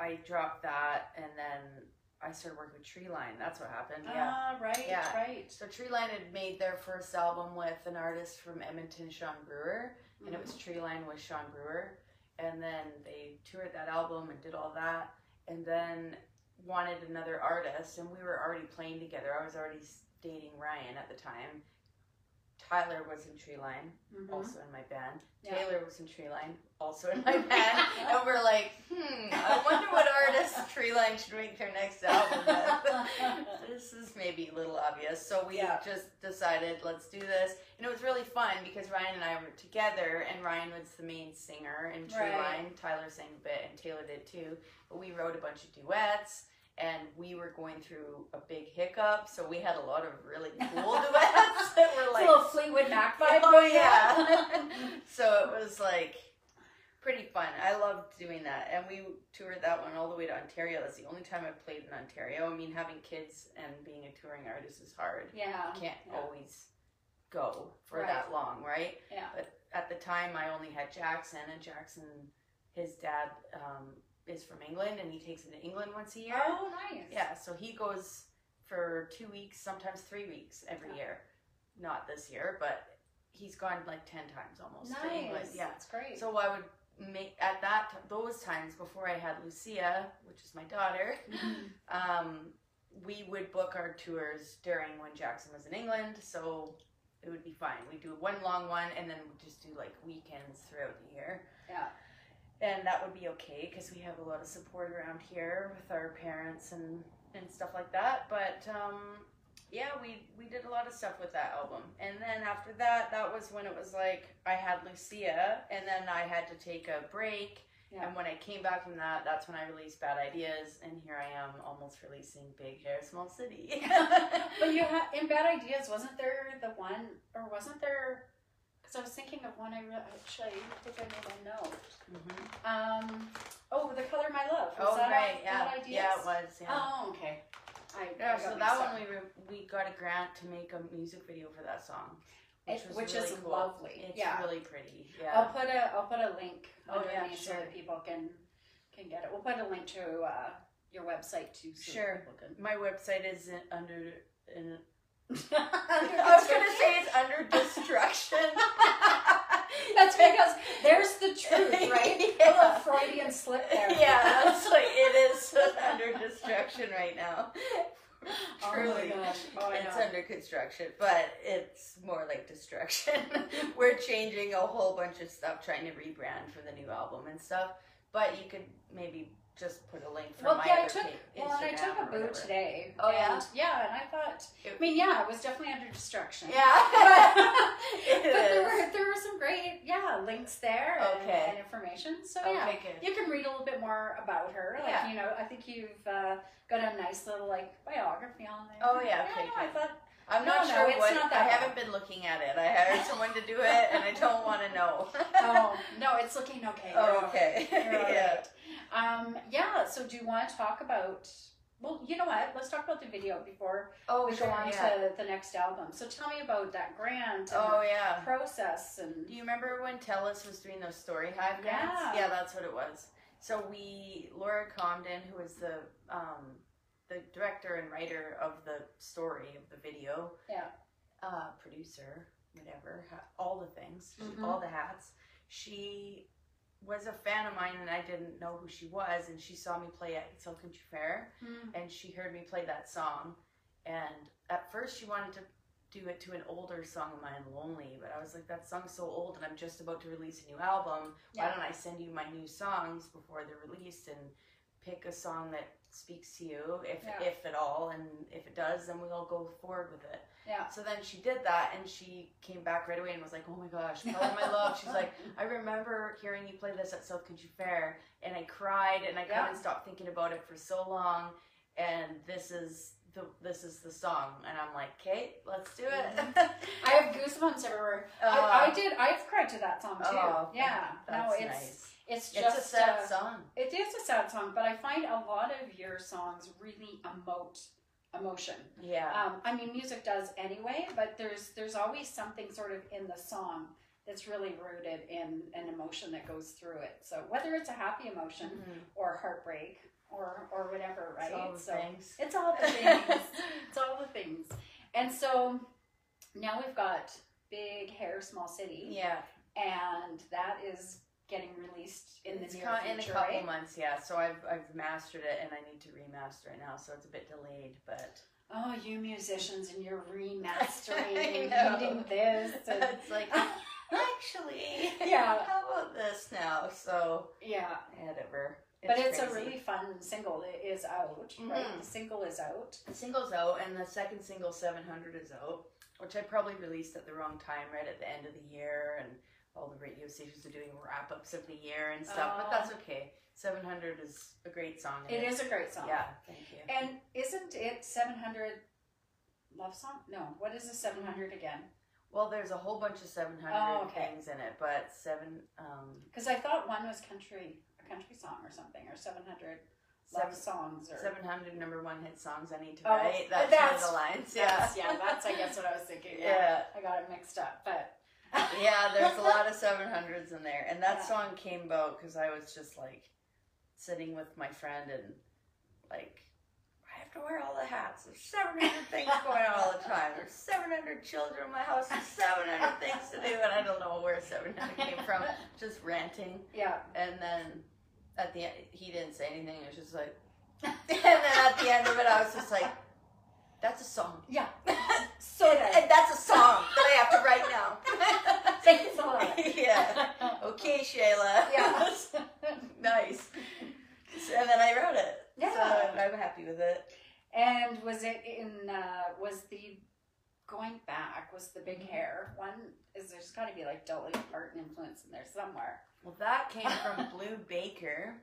[0.00, 1.84] I dropped that, and then
[2.22, 3.38] I started working with Treeline.
[3.38, 4.04] That's what happened.
[4.06, 4.32] Yeah.
[4.34, 5.14] Ah, right, Yeah.
[5.16, 5.50] right.
[5.52, 9.92] So Treeline had made their first album with an artist from Edmonton, Sean Brewer,
[10.24, 10.70] and it was Mm-hmm.
[10.80, 11.98] Treeline with Sean Brewer.
[12.38, 15.14] And then they toured that album and did all that,
[15.48, 16.16] and then
[16.64, 19.34] wanted another artist, and we were already playing together.
[19.40, 19.78] I was already
[20.22, 21.62] dating Ryan at the time.
[22.68, 24.32] Tyler was in Treeline, Mhm.
[24.32, 25.20] also in my band.
[25.42, 25.54] Yeah.
[25.54, 27.86] Taylor was in Treeline, also in my band.
[27.98, 32.40] and we're like, hmm, I wonder what artist Treeline should make their next album
[33.68, 35.28] this is maybe a little obvious.
[35.28, 35.80] So we Yeah.
[35.84, 37.52] just decided, let's do this.
[37.78, 41.04] And it was really fun because Ryan and I were together, and Ryan was the
[41.04, 42.64] main singer in Treeline.
[42.64, 42.76] Right.
[42.80, 44.56] Tyler sang a bit, and Taylor did too.
[44.88, 46.46] But we wrote a bunch of duets.
[46.78, 50.50] And we were going through a big hiccup, so we had a lot of really
[50.60, 53.40] cool duets that were like a little Fleetwood Mac vibe.
[53.42, 54.68] Oh yeah.
[55.10, 56.16] so it was like
[57.00, 57.46] pretty fun.
[57.64, 59.00] I loved doing that, and we
[59.32, 60.80] toured that one all the way to Ontario.
[60.82, 62.52] That's the only time I've played in Ontario.
[62.52, 65.28] I mean, having kids and being a touring artist is hard.
[65.34, 65.72] yeah.
[65.74, 66.18] You can't yeah.
[66.20, 66.66] always
[67.30, 68.06] go for Right.
[68.08, 68.98] that long, right?
[69.10, 69.28] Yeah.
[69.34, 72.04] But at the time, I only had Jackson, and Jackson,
[72.74, 73.86] his dad um,
[74.26, 76.40] is from England, and he takes him to England once a year.
[76.46, 77.04] Oh, nice.
[77.10, 78.24] Yeah, so he goes
[78.66, 80.94] for two weeks, sometimes three weeks every Yeah.
[80.96, 81.20] year.
[81.78, 82.98] Not this year, but
[83.30, 85.48] he's gone like ten times almost to England.
[85.52, 85.68] Yeah.
[85.68, 86.18] That's great.
[86.18, 86.64] So I would
[87.12, 91.16] make at that those times before I had Lucia, which is my daughter.
[91.88, 92.52] Um,
[93.04, 96.74] we would book our tours during when Jackson was in England, so
[97.22, 97.78] it would be fine.
[97.90, 101.42] We'd do one long one, and then we just do like weekends throughout the year.
[101.70, 101.88] Yeah.
[102.60, 105.90] And that would be okay because we have a lot of support around here with
[105.90, 108.26] our parents and and stuff like that.
[108.30, 109.00] But um,
[109.70, 111.82] yeah, we we did a lot of stuff with that album.
[112.00, 116.08] And then after that, that was when it was like I had Lucia, and then
[116.08, 117.60] I had to take a break.
[117.92, 118.08] Yeah.
[118.08, 121.16] And when I came back from that, that's when I released Bad Ideas, and here
[121.22, 123.80] I am, almost releasing Big Hair, Small City.
[124.60, 128.24] But you had in Bad Ideas, wasn't there the one, or wasn't there?
[128.96, 131.74] I was thinking of one I re- actually I think I made a note.
[132.10, 132.64] Mhm.
[132.64, 133.30] Um,
[133.72, 134.72] oh, the color of my love.
[134.78, 135.88] Was Oh that right, yeah, Ideas?
[135.88, 136.48] yeah, it was.
[136.60, 136.66] Yeah.
[136.70, 137.42] Oh, okay.
[137.94, 140.80] I, Yeah, I so that one we re- we got a grant to make a
[140.94, 142.16] music video for that song,
[142.66, 143.50] which, It- was which really is cool.
[143.50, 144.04] lovely.
[144.08, 144.40] It's yeah.
[144.42, 145.14] really pretty.
[145.20, 145.32] Yeah.
[145.40, 147.60] I'll put a I'll put a link Oh, yeah, underneath so sure.
[147.60, 148.30] that people can
[148.94, 149.30] can get it.
[149.32, 150.50] We'll put a link to uh,
[150.92, 152.16] your website too, so Sure.
[152.24, 152.62] people can.
[152.62, 154.12] My website is under.
[154.54, 154.78] In,
[155.30, 158.38] I was gonna say it's under destruction.
[159.94, 162.16] That's because there's the truth, right?
[162.20, 162.52] A Yeah.
[162.52, 163.90] little Freudian slip there.
[163.98, 165.54] yeah, that's like it is
[165.92, 167.52] under destruction right now.
[168.24, 168.28] Oh
[168.72, 169.08] my Truly.
[169.10, 169.38] gosh.
[169.56, 173.14] Oh, it's under construction, but it's more like destruction.
[173.76, 177.40] We're changing a whole bunch of stuff, trying to rebrand for the new album and
[177.40, 177.70] stuff.
[178.12, 181.02] But you could maybe just put a link from Well, my yeah, I took
[181.36, 182.94] well, and I took a boot today.
[183.00, 183.34] Oh, yeah?
[183.34, 184.46] and, yeah, and I thought.
[184.66, 186.48] I mean, yeah, it was definitely under destruction.
[186.52, 187.32] Yeah, but,
[188.12, 191.46] but there were there were some great yeah links there and, Okay.
[191.48, 192.16] and information.
[192.24, 193.00] So yeah, good.
[193.06, 194.78] you can read a little bit more about her.
[194.80, 195.08] Like Yeah.
[195.08, 196.36] you know, I think you've uh,
[196.68, 198.78] got a nice little like biography on there.
[198.86, 199.90] Oh, yeah, okay, no, I thought.
[200.28, 201.14] I'm No, not no, sure it's what.
[201.14, 202.58] not I haven't been looking at it.
[202.58, 205.06] I hired someone to do it, and I don't want to know.
[205.40, 206.92] oh no, it's looking okay.
[206.96, 207.22] Right.
[207.24, 207.68] okay.
[207.70, 208.42] Yeah.
[208.96, 209.84] Um, yeah.
[209.86, 211.28] So do you want to talk about?
[211.82, 212.52] Well, you know what?
[212.54, 214.88] Let's talk about the video before Oh, we sure, go on yeah.
[214.94, 215.88] to the next album.
[215.90, 218.18] So tell me about that grant and Oh yeah.
[218.20, 221.60] the process and Do you remember when Telus was doing those Storyhive Yeah.
[221.62, 221.92] grants?
[222.02, 223.08] Yeah, yeah, that's what it was.
[223.40, 225.74] So we, Laura Comden, who is the
[226.08, 226.56] um,
[227.10, 230.68] the director and writer of the story of the video, Yeah.
[231.22, 233.04] uh, producer, whatever,
[233.38, 234.42] all the things, Mhm.
[234.42, 235.12] all the hats.
[235.48, 236.30] She
[236.86, 239.78] was a fan of mine, and I didn't know who she was, and she saw
[239.78, 241.70] me play at South Country Fair, Hmm.
[241.74, 243.34] and she heard me play that song.
[243.84, 244.14] And
[244.50, 245.40] at first she wanted to
[245.90, 248.92] do it to an older song of mine lonely but i was like that song's
[248.92, 251.14] so old and i'm just about to release a new album.
[251.34, 254.08] Why don't i send you my new songs before they're released?
[254.08, 254.18] And
[254.86, 257.26] pick a song that speaks to you if Yeah.
[257.28, 260.68] if at all and if it does then we'll go forward with it Yeah.
[260.68, 263.56] so then she did that and she came back right away and was like oh
[263.56, 267.26] my gosh color my love she's like i remember hearing you play this at south
[267.26, 269.46] country fair and i cried and i Yeah.
[269.46, 271.30] couldn't stop thinking about it for so long
[271.78, 276.08] and this is the this is the song and i'm like kate let's do it
[276.86, 278.06] I have goosebumps everywhere.
[278.22, 278.92] I, I Uh, did.
[279.06, 280.04] I've cried to that song too.
[280.12, 280.92] Oh, yeah.
[281.10, 284.30] No, that's it's nice it's it's just a sad uh, song It is a sad
[284.30, 287.58] song, but I find a lot of your songs really emote
[288.18, 288.54] emotion.
[288.80, 293.06] yeah Um, I mean, music does anyway, but there's there's always something sort of in
[293.08, 293.58] the song
[294.06, 296.96] that's really rooted in an emotion that goes through it.
[297.02, 298.78] So whether it's a happy emotion Mhm.
[298.94, 301.30] or heartbreak or or whatever, right?
[301.30, 303.02] It's all the so things it's all the things.
[303.68, 304.46] it's all the things.
[304.94, 305.60] And so
[306.34, 307.10] now we've got
[307.50, 309.18] Big Hair, Small City, yeah
[309.56, 313.46] and that is getting released in the near future, in a couple right?
[313.46, 316.92] months yeah so i've i've mastered it and i need to remaster it now so
[316.94, 318.20] it's a bit delayed but
[318.54, 322.52] Oh, you musicians and your remastering and needing this.
[322.68, 323.28] And, it's like
[323.92, 325.38] actually Yeah.
[325.46, 330.42] how about this now so yeah, whatever but it's a really fun single.
[330.46, 331.64] It is out, right?
[331.66, 331.78] Mhm.
[331.80, 332.78] The single is out.
[332.86, 335.66] The single's out, and the second single, 700, is out,
[335.98, 338.96] which I probably released at the wrong time, right at the end of the year,
[339.00, 339.18] and
[339.54, 342.42] all the radio stations are doing wrap ups of the year and stuff, Oh.
[342.42, 343.12] but that's okay.
[343.34, 345.04] 700 is a great song.
[345.08, 345.88] It it's- a great song.
[345.88, 346.58] Yeah, thank you.
[346.68, 348.60] And isn't it 700
[349.56, 350.00] love song?
[350.08, 350.34] No.
[350.38, 351.70] What is a 700 again?
[352.10, 354.06] Well, there's a whole bunch of 700 Oh, okay.
[354.06, 358.50] things in it, but 7, um, Because I thought one was country, country song or
[358.50, 359.58] something, or 700
[360.14, 363.26] love seven, songs or 700 number one hit songs I need to Oh, write.
[363.30, 364.34] That's, that's- one of the lines.
[364.36, 364.70] Yeah.
[364.76, 366.16] Yeah, that's I guess what I was thinking.
[366.20, 366.62] yeah.
[366.76, 367.96] I got it mixed up, but
[368.62, 370.66] yeah, there's a lot of 700s in there.
[370.70, 371.06] And that Yeah.
[371.06, 373.04] song came about because I was just like
[373.76, 375.14] sitting with my friend and
[375.90, 376.22] like,
[376.86, 378.04] I have to wear all the hats.
[378.04, 380.12] There's 700 things going on all the time.
[380.16, 381.88] There's 700 children in my house.
[381.88, 383.34] There's 700 things to do.
[383.42, 385.22] And I don't know where 700 came from.
[385.60, 386.40] Just ranting.
[386.54, 386.78] yeah.
[386.94, 387.46] And then
[388.18, 389.56] at the end, he didn't say anything.
[389.56, 390.16] It was just like,
[390.64, 392.66] and then at the end of it, I was just like,
[393.62, 394.22] that's a song.
[394.28, 394.46] Yeah.
[395.18, 397.78] So and, and that's a song that I have to write now.
[398.62, 399.38] Thanks a lot.
[399.54, 400.10] yeah.
[400.42, 401.44] Okay, Shaela.
[401.52, 401.90] Yeah.
[402.82, 403.28] nice.
[404.18, 405.18] So- And then I wrote it.
[405.36, 405.52] Yeah.
[405.52, 406.84] So I'm happy with it.
[407.34, 408.70] And was it in?
[408.70, 409.78] Uh, was the
[410.46, 411.30] going back?
[411.34, 412.72] Was the big hair one?
[412.94, 415.80] Is there's got to be like Dolly Parton influence in there somewhere?
[416.06, 418.14] Well, that came from Blue Baker.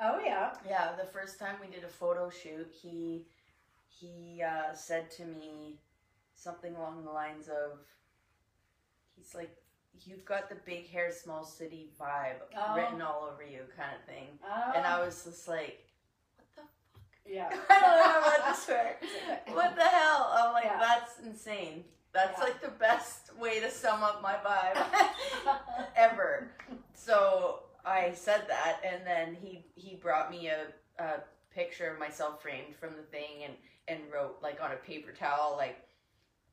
[0.00, 0.52] Oh yeah.
[0.64, 3.26] Yeah, the first time we did a photo shoot, he
[3.88, 5.80] he uh, said to me
[6.36, 7.78] something along the lines of,
[9.16, 9.50] he's like,
[10.04, 12.76] "You've got the big hair, small city vibe Oh.
[12.76, 14.28] written all over you," kind of thing.
[14.48, 14.72] Oh.
[14.76, 15.84] And I was just like,
[16.36, 16.62] "What the
[17.34, 17.48] yeah.
[17.70, 18.96] I don't know what to swear.
[19.52, 20.30] What the hell?
[20.32, 20.78] I'm like, Yeah.
[20.78, 21.82] that's insane.
[22.12, 22.44] That's Yeah.
[22.44, 24.86] like the best way to sum up my vibe
[25.96, 26.48] ever.
[27.04, 30.66] So I said that, and then he he brought me a,
[31.02, 31.20] a
[31.54, 33.54] picture of myself framed from the thing, and
[33.88, 35.78] and wrote like on a paper towel like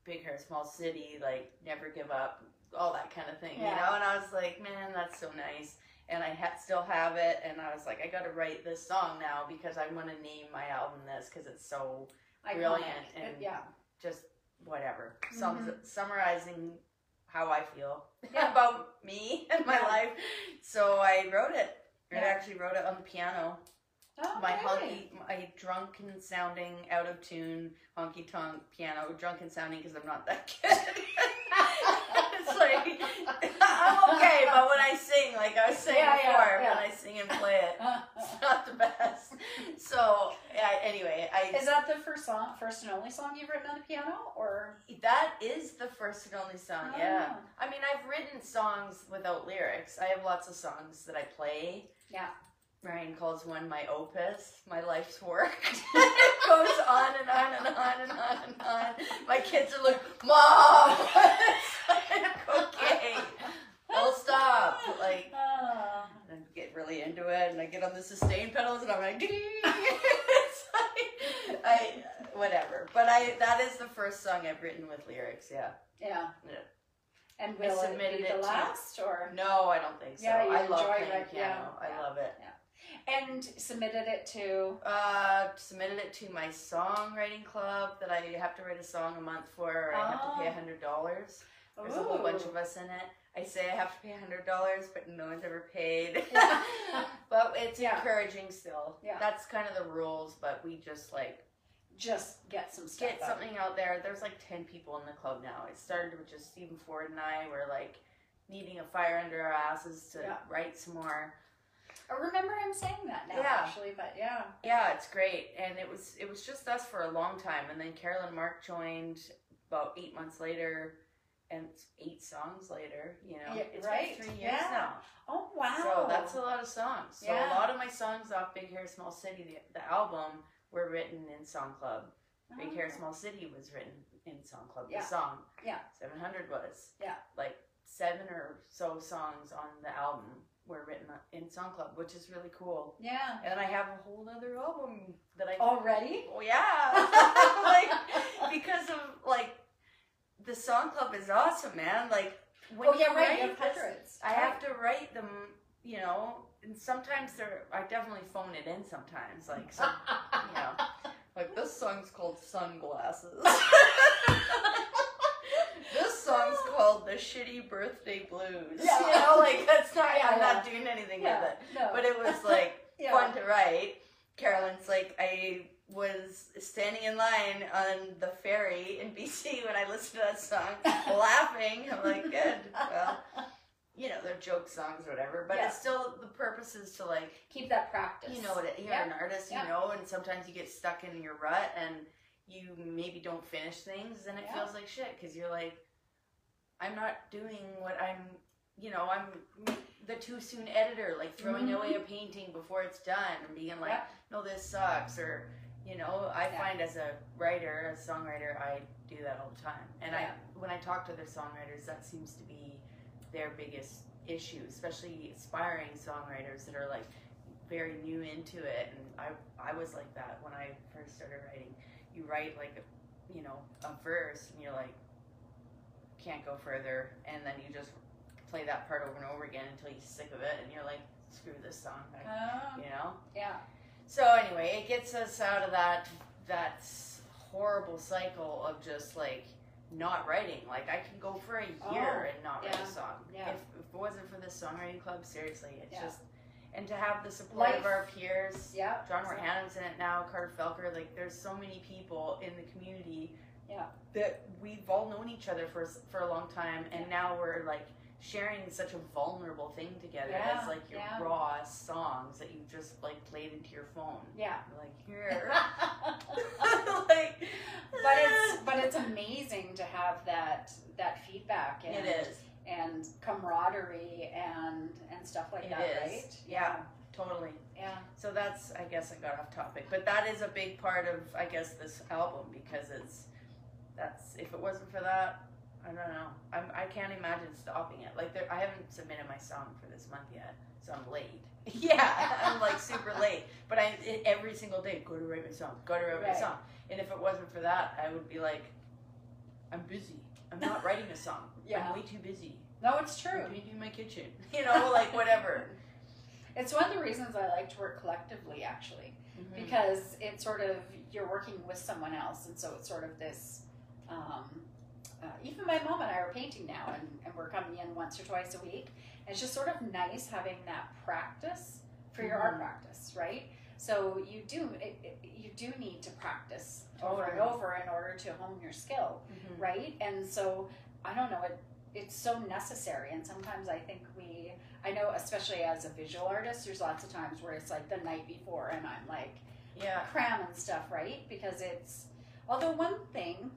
[0.04, 2.42] big hair, small city, like never give up,
[2.76, 3.92] all that kind of thing, you know.
[3.94, 5.76] And I was like, man, that's so nice.
[6.08, 8.84] And I ha- still have it, and I was like, I got to write this
[8.84, 12.08] song now because I want to name my album this because it's so
[12.44, 12.56] Iconic.
[12.56, 13.58] Brilliant and- yeah.
[14.02, 14.22] just
[14.64, 15.12] whatever.
[15.32, 15.86] Sums Mhm.
[15.86, 16.72] summarizing
[17.32, 18.50] how I feel Yeah.
[18.52, 19.86] about me and my Yeah.
[19.86, 20.10] life.
[20.62, 21.76] So I wrote it.
[22.12, 22.20] I Yeah.
[22.22, 23.58] actually wrote it on the piano.
[24.22, 25.10] Oh, my really?
[25.14, 29.14] honky, my drunken sounding, out of tune, honky tonk piano.
[29.18, 30.78] Drunken sounding because I'm not that good.
[32.40, 32.99] it's like
[34.14, 36.74] okay, but when I sing, like I was saying Yeah, yeah, before, yeah.
[36.74, 37.76] when I sing and play it,
[38.18, 39.34] it's not the best.
[39.78, 43.70] So yeah, anyway, I Is that the first song, first and only song you've written
[43.70, 44.76] on the piano, or?
[45.02, 46.98] That is the first and only song, oh.
[46.98, 47.26] yeah.
[47.30, 47.36] Oh.
[47.58, 49.98] I mean, I've written songs without lyrics.
[50.00, 51.90] I have lots of songs that I play.
[52.10, 52.28] Yeah.
[52.82, 55.52] Ryan calls one my opus, my life's work.
[55.94, 58.86] it goes on and on and on and on and on.
[59.28, 60.96] My kids are like, Mom,
[62.68, 63.16] okay,
[63.94, 64.80] I'll stop.
[65.00, 66.06] Like, Ah.
[66.30, 69.00] and I get really into it, and I get on the sustain pedals, and I'm
[69.00, 72.86] like, it's like, I, whatever.
[72.92, 75.46] But I, that is the first song I've written with lyrics.
[75.50, 75.70] Yeah.
[76.00, 76.28] yeah.
[76.46, 76.58] Yeah.
[77.38, 80.18] And I will it submitted be it the to- last or No, I don't think
[80.18, 80.24] so.
[80.24, 81.68] Yeah, you I love enjoy playing it, yeah, piano.
[81.80, 82.00] I yeah.
[82.02, 82.34] love it.
[82.40, 82.46] yeah
[83.08, 88.62] and submitted it to Uh, submitted it to my songwriting club that I have to
[88.62, 89.70] write a song a month for.
[89.72, 90.50] Or I have to pay Oh.
[90.50, 91.42] a hundred dollars.
[91.76, 93.08] There's a whole bunch of us in it.
[93.36, 96.24] I say I have to pay a hundred dollars, but no one's ever paid.
[96.32, 96.62] Yeah.
[97.30, 97.96] but it's Yeah.
[97.96, 98.96] encouraging still.
[99.04, 99.18] Yeah.
[99.20, 101.44] That's kind of the rules, but we just like
[101.96, 103.28] just get some stuff get out.
[103.28, 104.00] something out there.
[104.02, 105.66] There's like ten people in the club now.
[105.68, 107.96] It started with just Stephen Ford and I were like
[108.48, 110.36] needing a fire under our asses to Yeah.
[110.48, 111.34] write some more.
[112.10, 113.60] I remember him saying that now Yeah.
[113.64, 114.42] actually, but yeah.
[114.64, 117.80] Yeah, it's great, and it was it was just us for a long time, and
[117.80, 119.20] then Carolyn Mark joined
[119.68, 120.94] about eight months later,
[121.50, 123.16] and it's eight songs later.
[123.26, 124.68] You know, Yeah, it's right, been three years yeah.
[124.70, 124.92] now,
[125.28, 125.76] Oh wow.
[125.82, 127.16] so that's a lot of songs.
[127.20, 127.52] So Yeah.
[127.52, 131.26] a lot of my songs off Big Hair Small City, the, the album, were written
[131.38, 132.04] in Song Club.
[132.58, 132.96] Big Hair Oh.
[132.98, 133.92] Small City was written
[134.26, 134.86] in Song Club.
[134.90, 135.00] Yeah.
[135.00, 135.78] The song, Yeah.
[135.98, 137.14] Seven Hundred was, Yeah.
[137.36, 142.30] like seven or so songs on the album were written in Song Club, which is
[142.30, 142.94] really cool.
[143.00, 143.38] Yeah.
[143.44, 146.26] And I have a whole other album that I Already?
[146.32, 146.92] Oh yeah,
[147.64, 149.56] like because of like
[150.46, 152.10] the song club is awesome, man.
[152.10, 152.38] Like
[152.76, 153.38] when oh yeah, you right.
[153.38, 154.18] You write have hundreds.
[154.24, 155.28] I have to write them,
[155.84, 159.90] you know, and sometimes they're I definitely phone it in sometimes, like some,
[160.48, 160.70] you know,
[161.36, 163.42] like this song's called Sunglasses.
[165.94, 168.80] this song's called The Shitty Birthday Blues.
[168.82, 168.98] Yeah.
[169.10, 170.52] You know, like that's not Yeah, I'm yeah.
[170.52, 171.40] not doing anything yeah.
[171.40, 171.58] with it.
[171.78, 171.90] No.
[171.92, 173.96] But it was like fun to write.
[174.36, 180.20] Carolyn's like, I was standing in line on the ferry in BC when I listened
[180.20, 180.68] to that song,
[181.18, 181.86] laughing.
[181.92, 182.56] I'm like, good.
[182.74, 183.18] Well,
[183.96, 185.66] you know, they're joke songs or whatever, but Yeah.
[185.66, 188.30] it's still the purpose is to like, Keep that practice.
[188.34, 189.04] you know, what you're Yeah.
[189.04, 189.62] an artist, Yeah.
[189.64, 192.06] you know, and sometimes you get stuck in your rut and
[192.46, 194.54] you maybe don't finish things, and it Yeah.
[194.54, 195.76] feels like shit because you're like,
[196.80, 198.16] I'm not doing what I'm,
[198.78, 199.26] you know, I'm
[200.06, 201.76] the too soon editor, like throwing Mhm.
[201.76, 204.04] away a painting before it's done and being like, Yeah.
[204.30, 205.46] no, this sucks, or
[205.90, 206.58] you know, I Yeah.
[206.58, 210.32] find as a writer, as a songwriter, I do that all the time, and Yeah.
[210.54, 212.78] I when I talk to other songwriters, that seems to be
[213.32, 217.06] their biggest issue, especially aspiring songwriters that are like
[217.68, 221.74] very new into it, and I I was like that when I first started writing.
[222.14, 224.94] You write like a, you know a verse, and you're like
[226.22, 227.90] can't go further, and then you just
[228.50, 231.00] play that part over and over again until you're sick of it, and you're like
[231.30, 233.12] screw this song, I, Oh, you know.
[233.34, 233.56] yeah.
[234.10, 236.08] So anyway, it gets us out of that
[236.48, 236.84] that
[237.52, 239.46] horrible cycle of just like
[239.92, 240.62] not writing.
[240.66, 243.14] Like I can go for a year Oh, and not write yeah, a song.
[243.32, 243.50] yeah.
[243.50, 246.02] If, if it wasn't for the songwriting club, seriously, it's Yeah.
[246.02, 246.18] just
[246.74, 247.78] and to have the support Life.
[247.80, 248.72] of our peers.
[248.76, 248.96] Yeah.
[249.08, 250.92] John Wort Hannam's in it now, Carter Felker.
[250.92, 253.32] Like, there's so many people in the community
[253.68, 253.84] Yeah.
[254.14, 257.86] that we've all known each other for for a long time, and now we're like
[258.20, 261.18] sharing such a vulnerable thing together Yeah, as like your yeah.
[261.20, 264.18] raw songs that you just like played into your phone.
[264.38, 264.56] Yeah.
[264.70, 265.52] You're like here,
[267.08, 274.30] but it's but it's amazing to have that that feedback and it is and camaraderie
[274.34, 276.12] and and stuff like It that, is.
[276.12, 276.36] right?
[276.48, 276.76] Yeah.
[277.12, 277.50] totally.
[277.76, 277.96] Yeah.
[278.16, 281.20] So that's I guess I got off topic, but that is a big part of
[281.34, 283.24] I guess this album because it's
[283.96, 285.40] that's if it wasn't for that.
[285.90, 286.26] I don't know.
[286.52, 288.10] I'm, I can't imagine stopping it.
[288.16, 291.40] Like there, I haven't submitted my song for this month yet, so I'm late.
[291.66, 293.42] yeah, I'm like super late.
[293.68, 296.32] But I it, every single day go to write my song, go to write Right.
[296.34, 296.56] my song.
[296.90, 298.64] And if it wasn't for that, I would be like,
[299.72, 300.20] I'm busy.
[300.52, 301.50] I'm not writing a song.
[301.68, 301.88] Yeah.
[301.88, 302.56] I'm way too busy.
[302.82, 303.42] No, it's I'm true.
[303.52, 304.24] painting my kitchen.
[304.54, 305.64] You know, like whatever.
[306.56, 309.54] It's one of the reasons I like to work collectively, actually, Mhm.
[309.64, 310.76] because it's sort of
[311.12, 313.62] you're working with someone else, and so it's sort of this.
[314.08, 314.62] Um,
[315.22, 318.18] uh, even my mom and I are painting now, and, and we're coming in once
[318.18, 318.86] or twice a week.
[319.26, 321.78] And it's just sort of nice having that practice
[322.12, 322.58] for your art Mhm.
[322.58, 323.44] practice, right?
[323.76, 328.14] So you do it, it, you do need to practice over and over in order
[328.18, 329.58] to hone your skill, Mhm.
[329.60, 329.96] right?
[330.00, 330.68] And so
[331.04, 331.58] I don't know it.
[331.94, 334.54] It's so necessary, and sometimes I think we.
[334.84, 337.98] I know, especially as a visual artist, there's lots of times where it's like the
[337.98, 339.36] night before, and I'm like
[339.76, 340.00] Yeah.
[340.12, 341.28] cramming stuff, right?
[341.28, 342.06] Because it's.
[342.48, 343.50] Although one thing,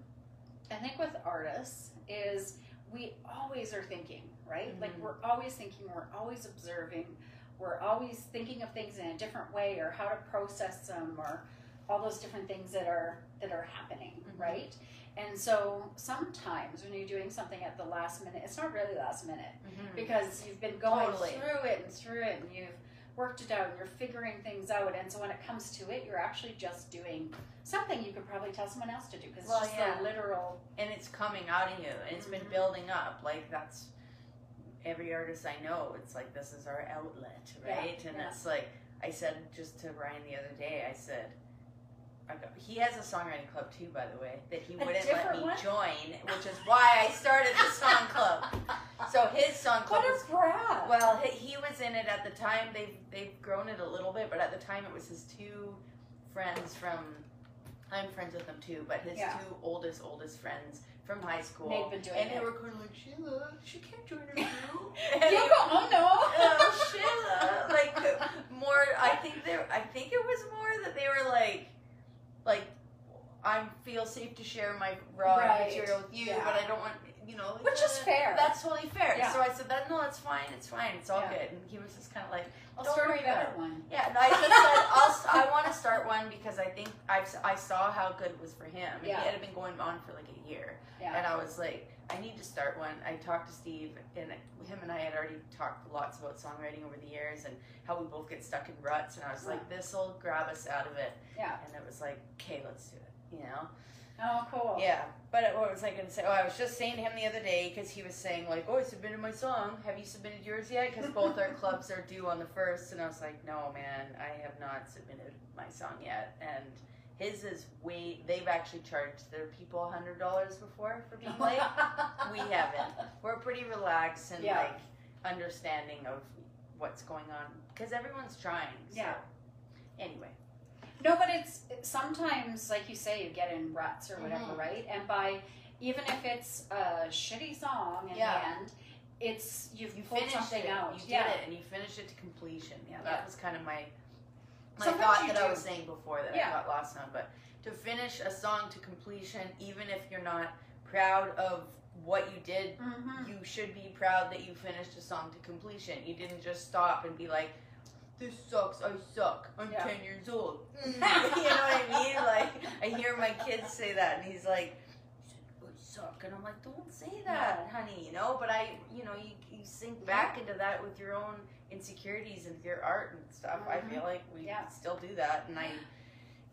[0.73, 2.55] I think with artists is
[2.91, 4.79] we always are thinking, right?
[4.79, 5.01] Like Mhm.
[5.01, 7.15] we're always thinking, we're always observing,
[7.59, 11.43] we're always thinking of things in a different way or how to process them or
[11.87, 14.39] all those different things that are that are happening, Mhm.
[14.39, 14.75] right?
[15.17, 19.25] And so sometimes when you're doing something at the last minute, it's not really last
[19.27, 19.53] minute
[19.95, 21.31] because you've been going Totally.
[21.33, 22.77] through it and through it and you've
[23.15, 26.03] worked it out and you're figuring things out and so when it comes to it
[26.05, 27.31] you're actually just doing
[27.63, 29.97] something you could probably tell someone else to do because Well, it's just yeah.
[29.97, 32.49] the literal and it's coming out of you and it's been Mhm.
[32.51, 33.85] building up like that's
[34.85, 38.29] every artist i know it's like this is our outlet Yeah, right and yeah.
[38.29, 38.67] it's like
[39.03, 41.31] i said just to ryan the other day i said
[42.57, 45.41] he has a songwriting club too, by the way, that he A wouldn't let me
[45.43, 45.57] one?
[45.61, 48.45] join, which is why I started the song club.
[49.11, 52.23] So his song club what was a brat well, he, he was in it at
[52.23, 52.69] the time.
[52.73, 55.75] They've they've grown it a little bit, but at the time it was his two
[56.33, 56.99] friends from.
[57.91, 59.33] I'm friends with them too, but his Yeah.
[59.37, 61.69] two oldest oldest friends from high school.
[61.69, 62.39] They've been doing and it.
[62.39, 64.47] they were kind of like Sheila, she can't join her group.
[65.13, 67.93] Yoko Ono oh, oh Sheila, like
[68.51, 68.85] more.
[68.99, 69.55] I think they.
[69.55, 71.67] I think it was more that they were like,
[72.45, 72.63] like.
[73.45, 75.67] I feel safe to share my raw Right.
[75.67, 76.45] material with you, Yeah.
[76.45, 76.93] but I don't want,
[77.27, 79.17] you know, which is uh, fair that's totally fair.
[79.17, 79.33] Yeah.
[79.33, 80.45] So I said, that, no, that's fine.
[80.55, 80.95] It's fine.
[80.97, 81.29] It's all Yeah.
[81.33, 81.47] good.
[81.51, 82.45] And he was just kind of like,
[82.77, 84.07] I'll Don't start worry a better about one yeah.
[84.07, 87.55] And I just said, I'll, I to start one because I think I've, s- I
[87.55, 88.93] saw how good it was for him.
[89.03, 89.19] And.
[89.21, 90.77] He had been going on for like a year.
[91.01, 92.95] yeah And I was like, I need to start one.
[93.07, 96.95] I talked to Steve, and him and I had already talked lots about songwriting over
[97.01, 99.17] the years and how we both get stuck in ruts.
[99.17, 101.13] And I was like, this will grab us out of it.
[101.37, 101.57] Yeah.
[101.65, 103.37] And it was like, okay, let's do it.
[103.37, 103.67] You know?
[104.21, 106.23] oh cool Yeah, but what was I going to say?
[106.25, 108.65] Oh, I was just saying to him the other day because he was saying like,
[108.67, 109.77] "Oh, I submitted my song.
[109.85, 113.01] Have you submitted yours yet?" Because both our clubs are due on the first, and
[113.01, 116.65] I was like, "No, man, I have not submitted my song yet." And
[117.17, 118.21] his is way.
[118.27, 121.59] They've actually charged their people a hundred dollars before for being late.
[122.31, 122.93] we haven't.
[123.21, 124.57] We're pretty relaxed and Yeah.
[124.59, 124.79] like
[125.33, 126.21] understanding of
[126.77, 128.67] what's going on because everyone's trying.
[128.89, 128.97] So.
[128.97, 129.13] Yeah.
[129.99, 130.29] Anyway.
[131.03, 134.57] No, but it's sometimes, like you say, you get in ruts or whatever, Mhm.
[134.57, 134.87] right?
[134.89, 135.41] And by
[135.81, 138.39] even if it's a shitty song in Yeah.
[138.39, 138.71] the end,
[139.19, 140.69] it's you've you pulled finished something it.
[140.69, 140.93] out.
[140.95, 141.29] You did yeah.
[141.31, 142.79] it, and you finished it to completion.
[142.89, 143.25] Yeah, that Yeah.
[143.25, 143.85] was kind of my
[144.79, 146.49] my Sometimes thought that I was saying before that Yeah.
[146.49, 147.03] I got lost on.
[147.13, 147.29] But
[147.63, 150.53] to finish a song to completion, even if you're not
[150.85, 151.63] proud of
[152.03, 153.29] what you did, Mm-hmm.
[153.29, 155.97] you should be proud that you finished a song to completion.
[156.05, 157.49] You didn't just stop and be like.
[158.19, 158.81] This sucks.
[158.81, 159.49] I suck.
[159.57, 159.83] I'm Yeah.
[159.83, 160.59] ten years old.
[160.85, 162.15] You know what I mean?
[162.15, 162.49] Like
[162.81, 164.75] I hear my kids say that, and he's like,
[165.61, 168.37] "I suck," and I'm like, "Don't say that, honey." You know.
[168.39, 171.35] But I, you know, you, you sink back into that with your own
[171.73, 173.59] insecurities and your art and stuff.
[173.69, 173.89] I Mhm.
[173.89, 174.67] feel like we Yeah.
[174.69, 175.71] still do that, and I.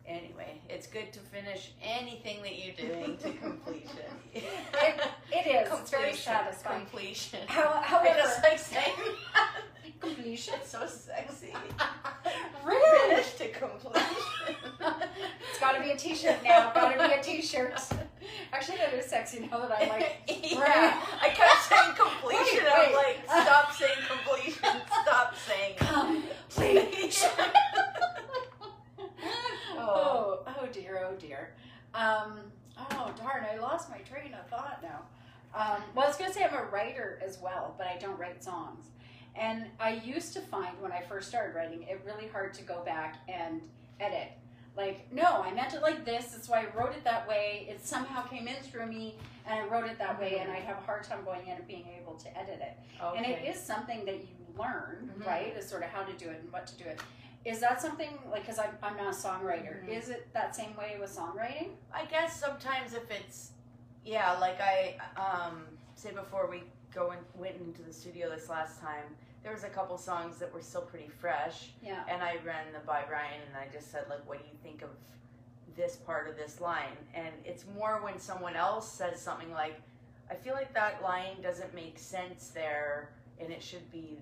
[0.07, 4.11] Anyway, it's good to finish anything that you're doing to completion.
[4.35, 4.45] It,
[5.31, 5.73] it is.
[5.81, 6.81] It's very satisfying.
[6.87, 7.47] Completion.
[7.47, 8.95] How, I however, just like saying
[10.01, 10.55] completion.
[10.61, 11.55] it's so sexy.
[12.65, 13.15] really?
[13.15, 14.07] Finish to completion.
[15.51, 16.73] It's got to be a T-shirt now.
[16.73, 17.79] Got to be a T-shirt.
[18.53, 20.23] Actually, that is sexy now that I'm like.
[20.43, 22.65] yeah, I kept saying completion.
[22.65, 22.97] Wait, I'm wait.
[22.97, 24.83] like, stop saying completion.
[25.03, 27.29] Stop saying Completion.
[29.77, 29.79] oh.
[29.79, 31.53] oh, oh dear, oh dear.
[31.95, 32.41] Um,
[32.93, 35.03] oh darn, I lost my train of thought now.
[35.55, 38.43] Um, well, I was gonna say I'm a writer as well, but I don't write
[38.43, 38.85] songs.
[39.41, 42.85] And I used to find when I first started writing it really hard to go
[42.85, 43.63] back and
[43.99, 44.33] edit.
[44.77, 46.27] Like, no, I meant it like this.
[46.27, 47.67] That's why I wrote it that way.
[47.69, 50.39] It somehow came in through me, and I wrote it that way.
[50.41, 52.77] And I'd have a hard time going in and being able to edit it.
[53.03, 53.17] Okay.
[53.17, 55.27] And it is something that you learn, Mhm.
[55.27, 55.57] right?
[55.57, 57.01] Is sort of how to do it and what to do it.
[57.47, 59.83] Is that something like because I'm, I'm not a songwriter?
[59.85, 59.89] Mhm.
[59.89, 61.71] Is it that same way with songwriting?
[61.93, 63.53] I guess sometimes if it's,
[64.05, 66.63] yeah, like I um, say before we
[66.95, 69.05] go and went into the studio this last time,
[69.43, 72.03] there was a couple songs that were still pretty fresh, Yeah.
[72.09, 74.83] and I ran the by Ryan and I just said like, what do you think
[74.83, 74.91] of
[75.77, 76.97] this part of this line?
[77.15, 79.81] And it's more when someone else says something like,
[80.31, 83.11] I feel like that line doesn't make sense there,
[83.41, 84.19] and it should be.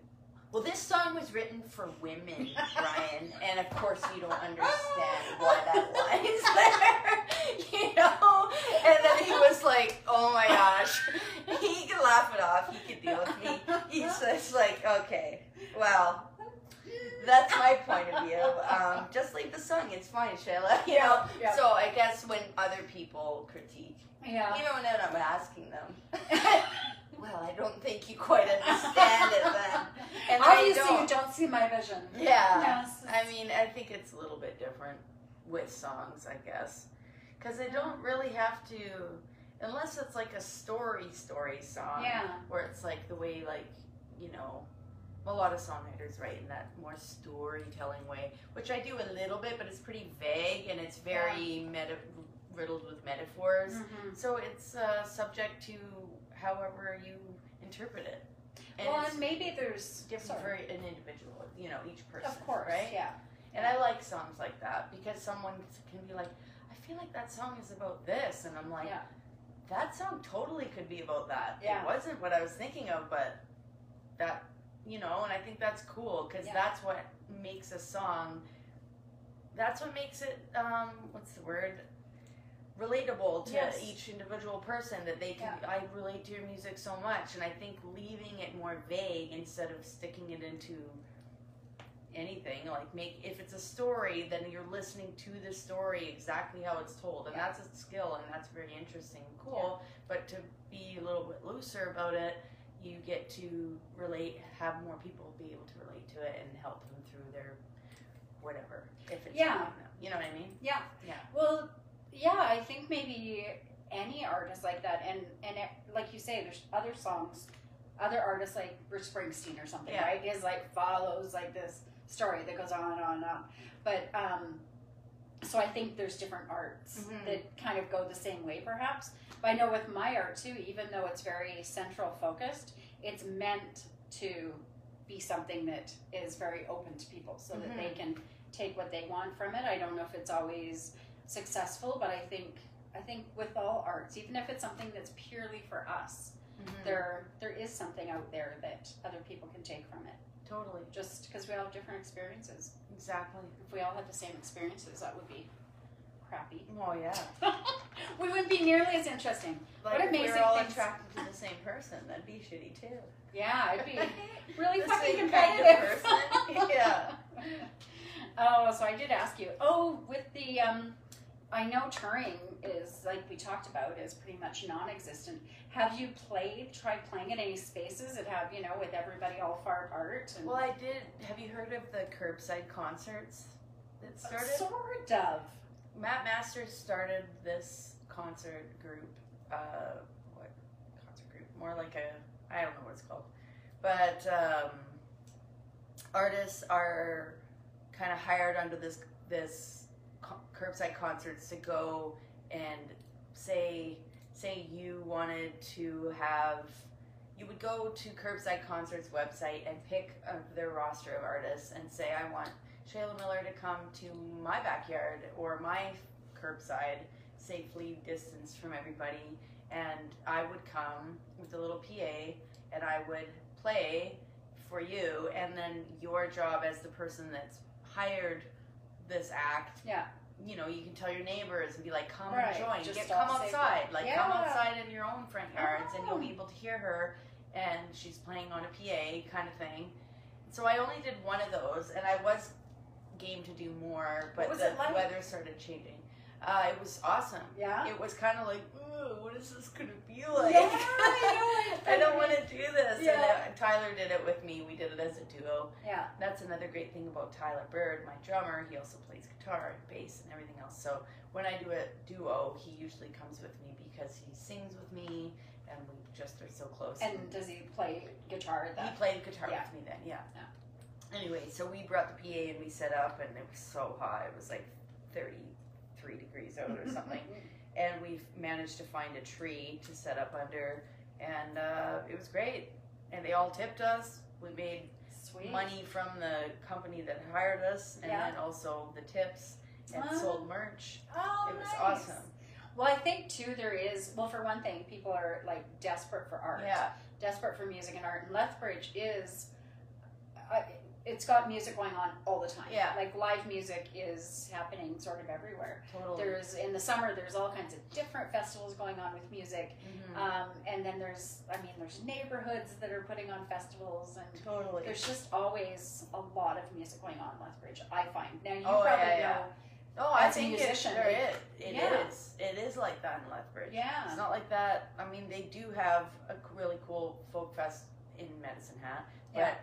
[0.52, 5.60] Well, this song was written for women, Ryan, and of course you don't understand why
[5.66, 8.37] that line's there, you know.
[8.84, 11.00] And then he was like, "Oh my gosh,"
[11.60, 12.74] he could laugh it off.
[12.74, 13.60] He could deal with me.
[13.90, 15.42] He's just like, "Okay,
[15.78, 16.30] well,
[17.26, 18.42] that's my point of view.
[18.68, 19.88] Um, just leave the song.
[19.90, 20.80] It's fine, Shaela.
[20.86, 21.54] You know." Yeah.
[21.56, 24.56] So I guess when other people critique, Yeah.
[24.56, 26.22] you know, I'm asking them.
[27.20, 29.80] Well, I don't think you quite understand it then.
[30.30, 31.02] And Obviously, don't.
[31.02, 31.98] you don't see my vision.
[32.16, 32.60] Yeah.
[32.60, 33.04] Yes.
[33.08, 34.98] I mean, I think it's a little bit different
[35.46, 36.86] with songs, I guess.
[37.38, 38.78] Because they don't really have to,
[39.60, 42.02] unless it's like a story, story song.
[42.02, 42.26] Yeah.
[42.48, 43.66] Where it's like the way, like,
[44.20, 44.64] you know,
[45.26, 49.38] a lot of songwriters write in that more storytelling way, which I do a little
[49.38, 51.96] bit, but it's pretty vague and it's very meta-
[52.56, 53.74] riddled with metaphors.
[53.74, 54.16] Mhm.
[54.16, 55.74] So it's uh, subject to
[56.34, 57.14] however you
[57.62, 58.24] interpret it.
[58.78, 62.30] And well, and maybe there's different for an individual, you know, each person.
[62.30, 62.88] Of course, right?
[62.92, 63.10] yeah.
[63.54, 65.54] And I like songs like that because someone
[65.90, 66.28] can be like,
[66.88, 69.02] feel like that song is about this, and I'm like, Yeah.
[69.68, 71.58] that song totally could be about that.
[71.62, 71.82] Yeah.
[71.82, 73.36] It wasn't what I was thinking of, but
[74.16, 74.42] that,
[74.86, 76.54] you know, and I think that's cool because Yeah.
[76.54, 78.42] that's what makes a song.
[79.54, 81.80] That's what makes it, um, what's the word?
[82.78, 83.82] Relatable to Yes.
[83.82, 85.58] each individual person that they can.
[85.60, 85.68] Yeah.
[85.68, 89.70] I relate to your music so much, and I think leaving it more vague instead
[89.72, 90.88] of sticking it into
[92.14, 96.78] anything like make if it's a story then you're listening to the story exactly how
[96.78, 97.46] it's told and Yeah.
[97.52, 100.36] that's a skill and that's very interesting and cool but to
[100.70, 102.36] be a little bit looser about it
[102.82, 106.80] you get to relate have more people be able to relate to it and help
[106.90, 107.54] them through their
[108.40, 109.66] whatever if it's Yeah.
[110.00, 110.80] you know what i mean Yeah.
[111.06, 111.14] Yeah.
[111.34, 111.68] Well,
[112.12, 113.46] yeah, I think maybe
[113.92, 117.46] any artist like that, and and it, like you say, there's other songs,
[118.00, 120.04] other artists like Bruce Springsteen or something, Yeah.
[120.04, 120.24] right?
[120.24, 123.44] Is like follows like this story that goes on and on and on.
[123.84, 124.60] But um,
[125.42, 127.24] so I think there's different arts Mhm.
[127.26, 129.10] that kind of go the same way, perhaps.
[129.40, 133.84] But I know with my art too, even though it's very central focused, it's meant
[134.12, 134.52] to
[135.06, 137.76] be something that is very open to people, so that Mhm.
[137.76, 139.64] they can take what they want from it.
[139.64, 140.96] I don't know if it's always
[141.26, 142.56] successful, but I think
[142.94, 146.84] I think with all arts, even if it's something that's purely for us, Mm-hmm.
[146.84, 150.14] there there is something out there that other people can take from it.
[150.48, 152.70] Totally Just because we all have different experiences.
[152.94, 155.46] exactly If we all had the same experiences, that would be
[156.28, 156.62] crappy.
[156.80, 157.16] oh yeah
[158.20, 159.58] we wouldn't be nearly as interesting.
[159.84, 162.78] like if we amazing were all things- attracted to the same person that'd be shitty
[162.80, 162.96] too
[163.34, 163.98] Yeah, I'd be
[164.58, 166.02] really fucking same kind of competitive.
[166.02, 166.68] person.
[166.70, 167.12] Yeah.
[168.40, 169.48] Oh, so I did ask you.
[169.60, 170.94] Oh, with the um,
[171.52, 175.40] I know touring is like we talked about is pretty much non-existent.
[175.70, 176.72] Have you played?
[176.72, 180.34] Tried playing in any spaces that have you know with everybody all far apart?
[180.38, 181.02] And Well, I did.
[181.26, 183.44] Have you heard of the curbside concerts
[184.02, 184.48] that started?
[184.56, 185.42] sort of.
[186.00, 189.08] Matt Masters started this concert group.
[189.52, 190.00] Uh,
[190.34, 190.50] what
[191.04, 191.46] concert group?
[191.58, 193.24] More like a I don't know what it's called,
[193.82, 194.70] but um,
[196.14, 197.34] artists are
[197.92, 199.84] kind of hired under this this
[200.58, 202.16] curbside concerts to go
[202.50, 202.80] and
[203.32, 203.96] say
[204.32, 206.64] say you wanted to have
[207.38, 211.90] you would go to curbside concerts website and pick uh, their roster of artists and
[211.90, 212.50] say i want
[212.92, 214.06] shaela miller to come to
[214.42, 215.90] my backyard or my
[216.40, 216.98] curbside
[217.36, 219.38] safely distanced from everybody
[219.70, 222.32] and i would come with a little pa
[222.72, 223.28] and i would
[223.62, 224.16] play
[224.68, 227.58] for you and then your job as the person that's
[227.94, 228.42] hired
[229.08, 230.04] this act Yeah.
[230.46, 232.84] You know you can tell your neighbors and be like come Right, and join.
[232.84, 233.88] Just get come outside.
[233.92, 236.20] like come outside in your own front yards and you'll Oh.
[236.20, 237.16] be able to hear her
[237.54, 239.90] and she's playing on a pa kind of thing.
[240.50, 242.50] So i only did one of those and i was
[243.18, 244.94] game to do more but the like?
[244.94, 245.94] weather started changing.
[246.46, 247.42] Uh, it was awesome.
[247.58, 247.86] Yeah.
[247.88, 248.62] it was kind of like,
[248.98, 250.52] ooh, what is this gonna be like?
[250.54, 251.78] Yeah, I.
[251.86, 252.98] I don't want to do this.
[253.02, 253.46] Yeah.
[253.46, 254.64] And Tyler did it with me.
[254.66, 255.70] We did it as a duo.
[255.86, 256.04] Yeah.
[256.20, 258.66] That's another great thing about Tyler Bird, my drummer.
[258.70, 260.76] He also plays guitar and bass and everything else.
[260.80, 261.00] So
[261.32, 265.32] when I do a duo, he usually comes with me because he sings with me,
[265.70, 266.98] and we just are so close.
[267.00, 269.62] And does he play guitar at he played guitar Yeah.
[269.62, 270.20] with me then, yeah.
[270.34, 271.18] Yeah.
[271.18, 274.26] Anyway, so we brought the PA and we set up, and it was so hot.
[274.26, 274.66] It was like
[275.14, 277.20] 33 degrees out or something.
[277.76, 280.82] and we've managed to find a tree to set up under,
[281.20, 282.70] and uh, it was great.
[283.12, 284.18] And they all tipped us.
[284.42, 284.82] We made
[285.22, 285.50] Sweet.
[285.50, 288.30] money from the company that hired us, and Yeah.
[288.30, 289.56] then also the tips,
[289.94, 290.12] and Ah.
[290.18, 291.00] sold merch.
[291.16, 291.80] Oh, it was nice.
[291.80, 292.32] awesome.
[292.76, 294.12] Well, I think too there is.
[294.16, 296.60] Well, for one thing, people are like desperate for art.
[296.64, 298.24] Yeah, desperate for music and art.
[298.24, 299.46] And Lethbridge is,
[300.52, 300.62] uh,
[301.08, 302.66] it's got music going on all the time.
[302.70, 302.92] Yeah.
[302.96, 305.82] Like live music is happening sort of everywhere.
[305.92, 306.18] totally.
[306.22, 307.14] There's in the summer.
[307.14, 309.72] There's all kinds of different festivals going on with music.
[309.80, 310.16] Mhm.
[310.18, 314.84] Um, and then there's, I mean, there's neighborhoods that are putting on festivals, and totally.
[314.84, 317.80] there's just always a lot of music going on in Lethbridge.
[317.90, 319.32] I find now you Oh, probably yeah, yeah.
[319.34, 319.44] know.
[320.00, 321.66] Oh, I As a think musician, it, there it- is.
[321.66, 322.06] It Yeah.
[322.06, 322.34] is.
[322.38, 323.72] It is like that in Lethbridge.
[323.72, 324.04] Yeah.
[324.06, 324.92] It's not like that.
[324.98, 327.84] I mean, they do have a really cool folk fest
[328.18, 329.54] in Medicine Hat, but Yeah.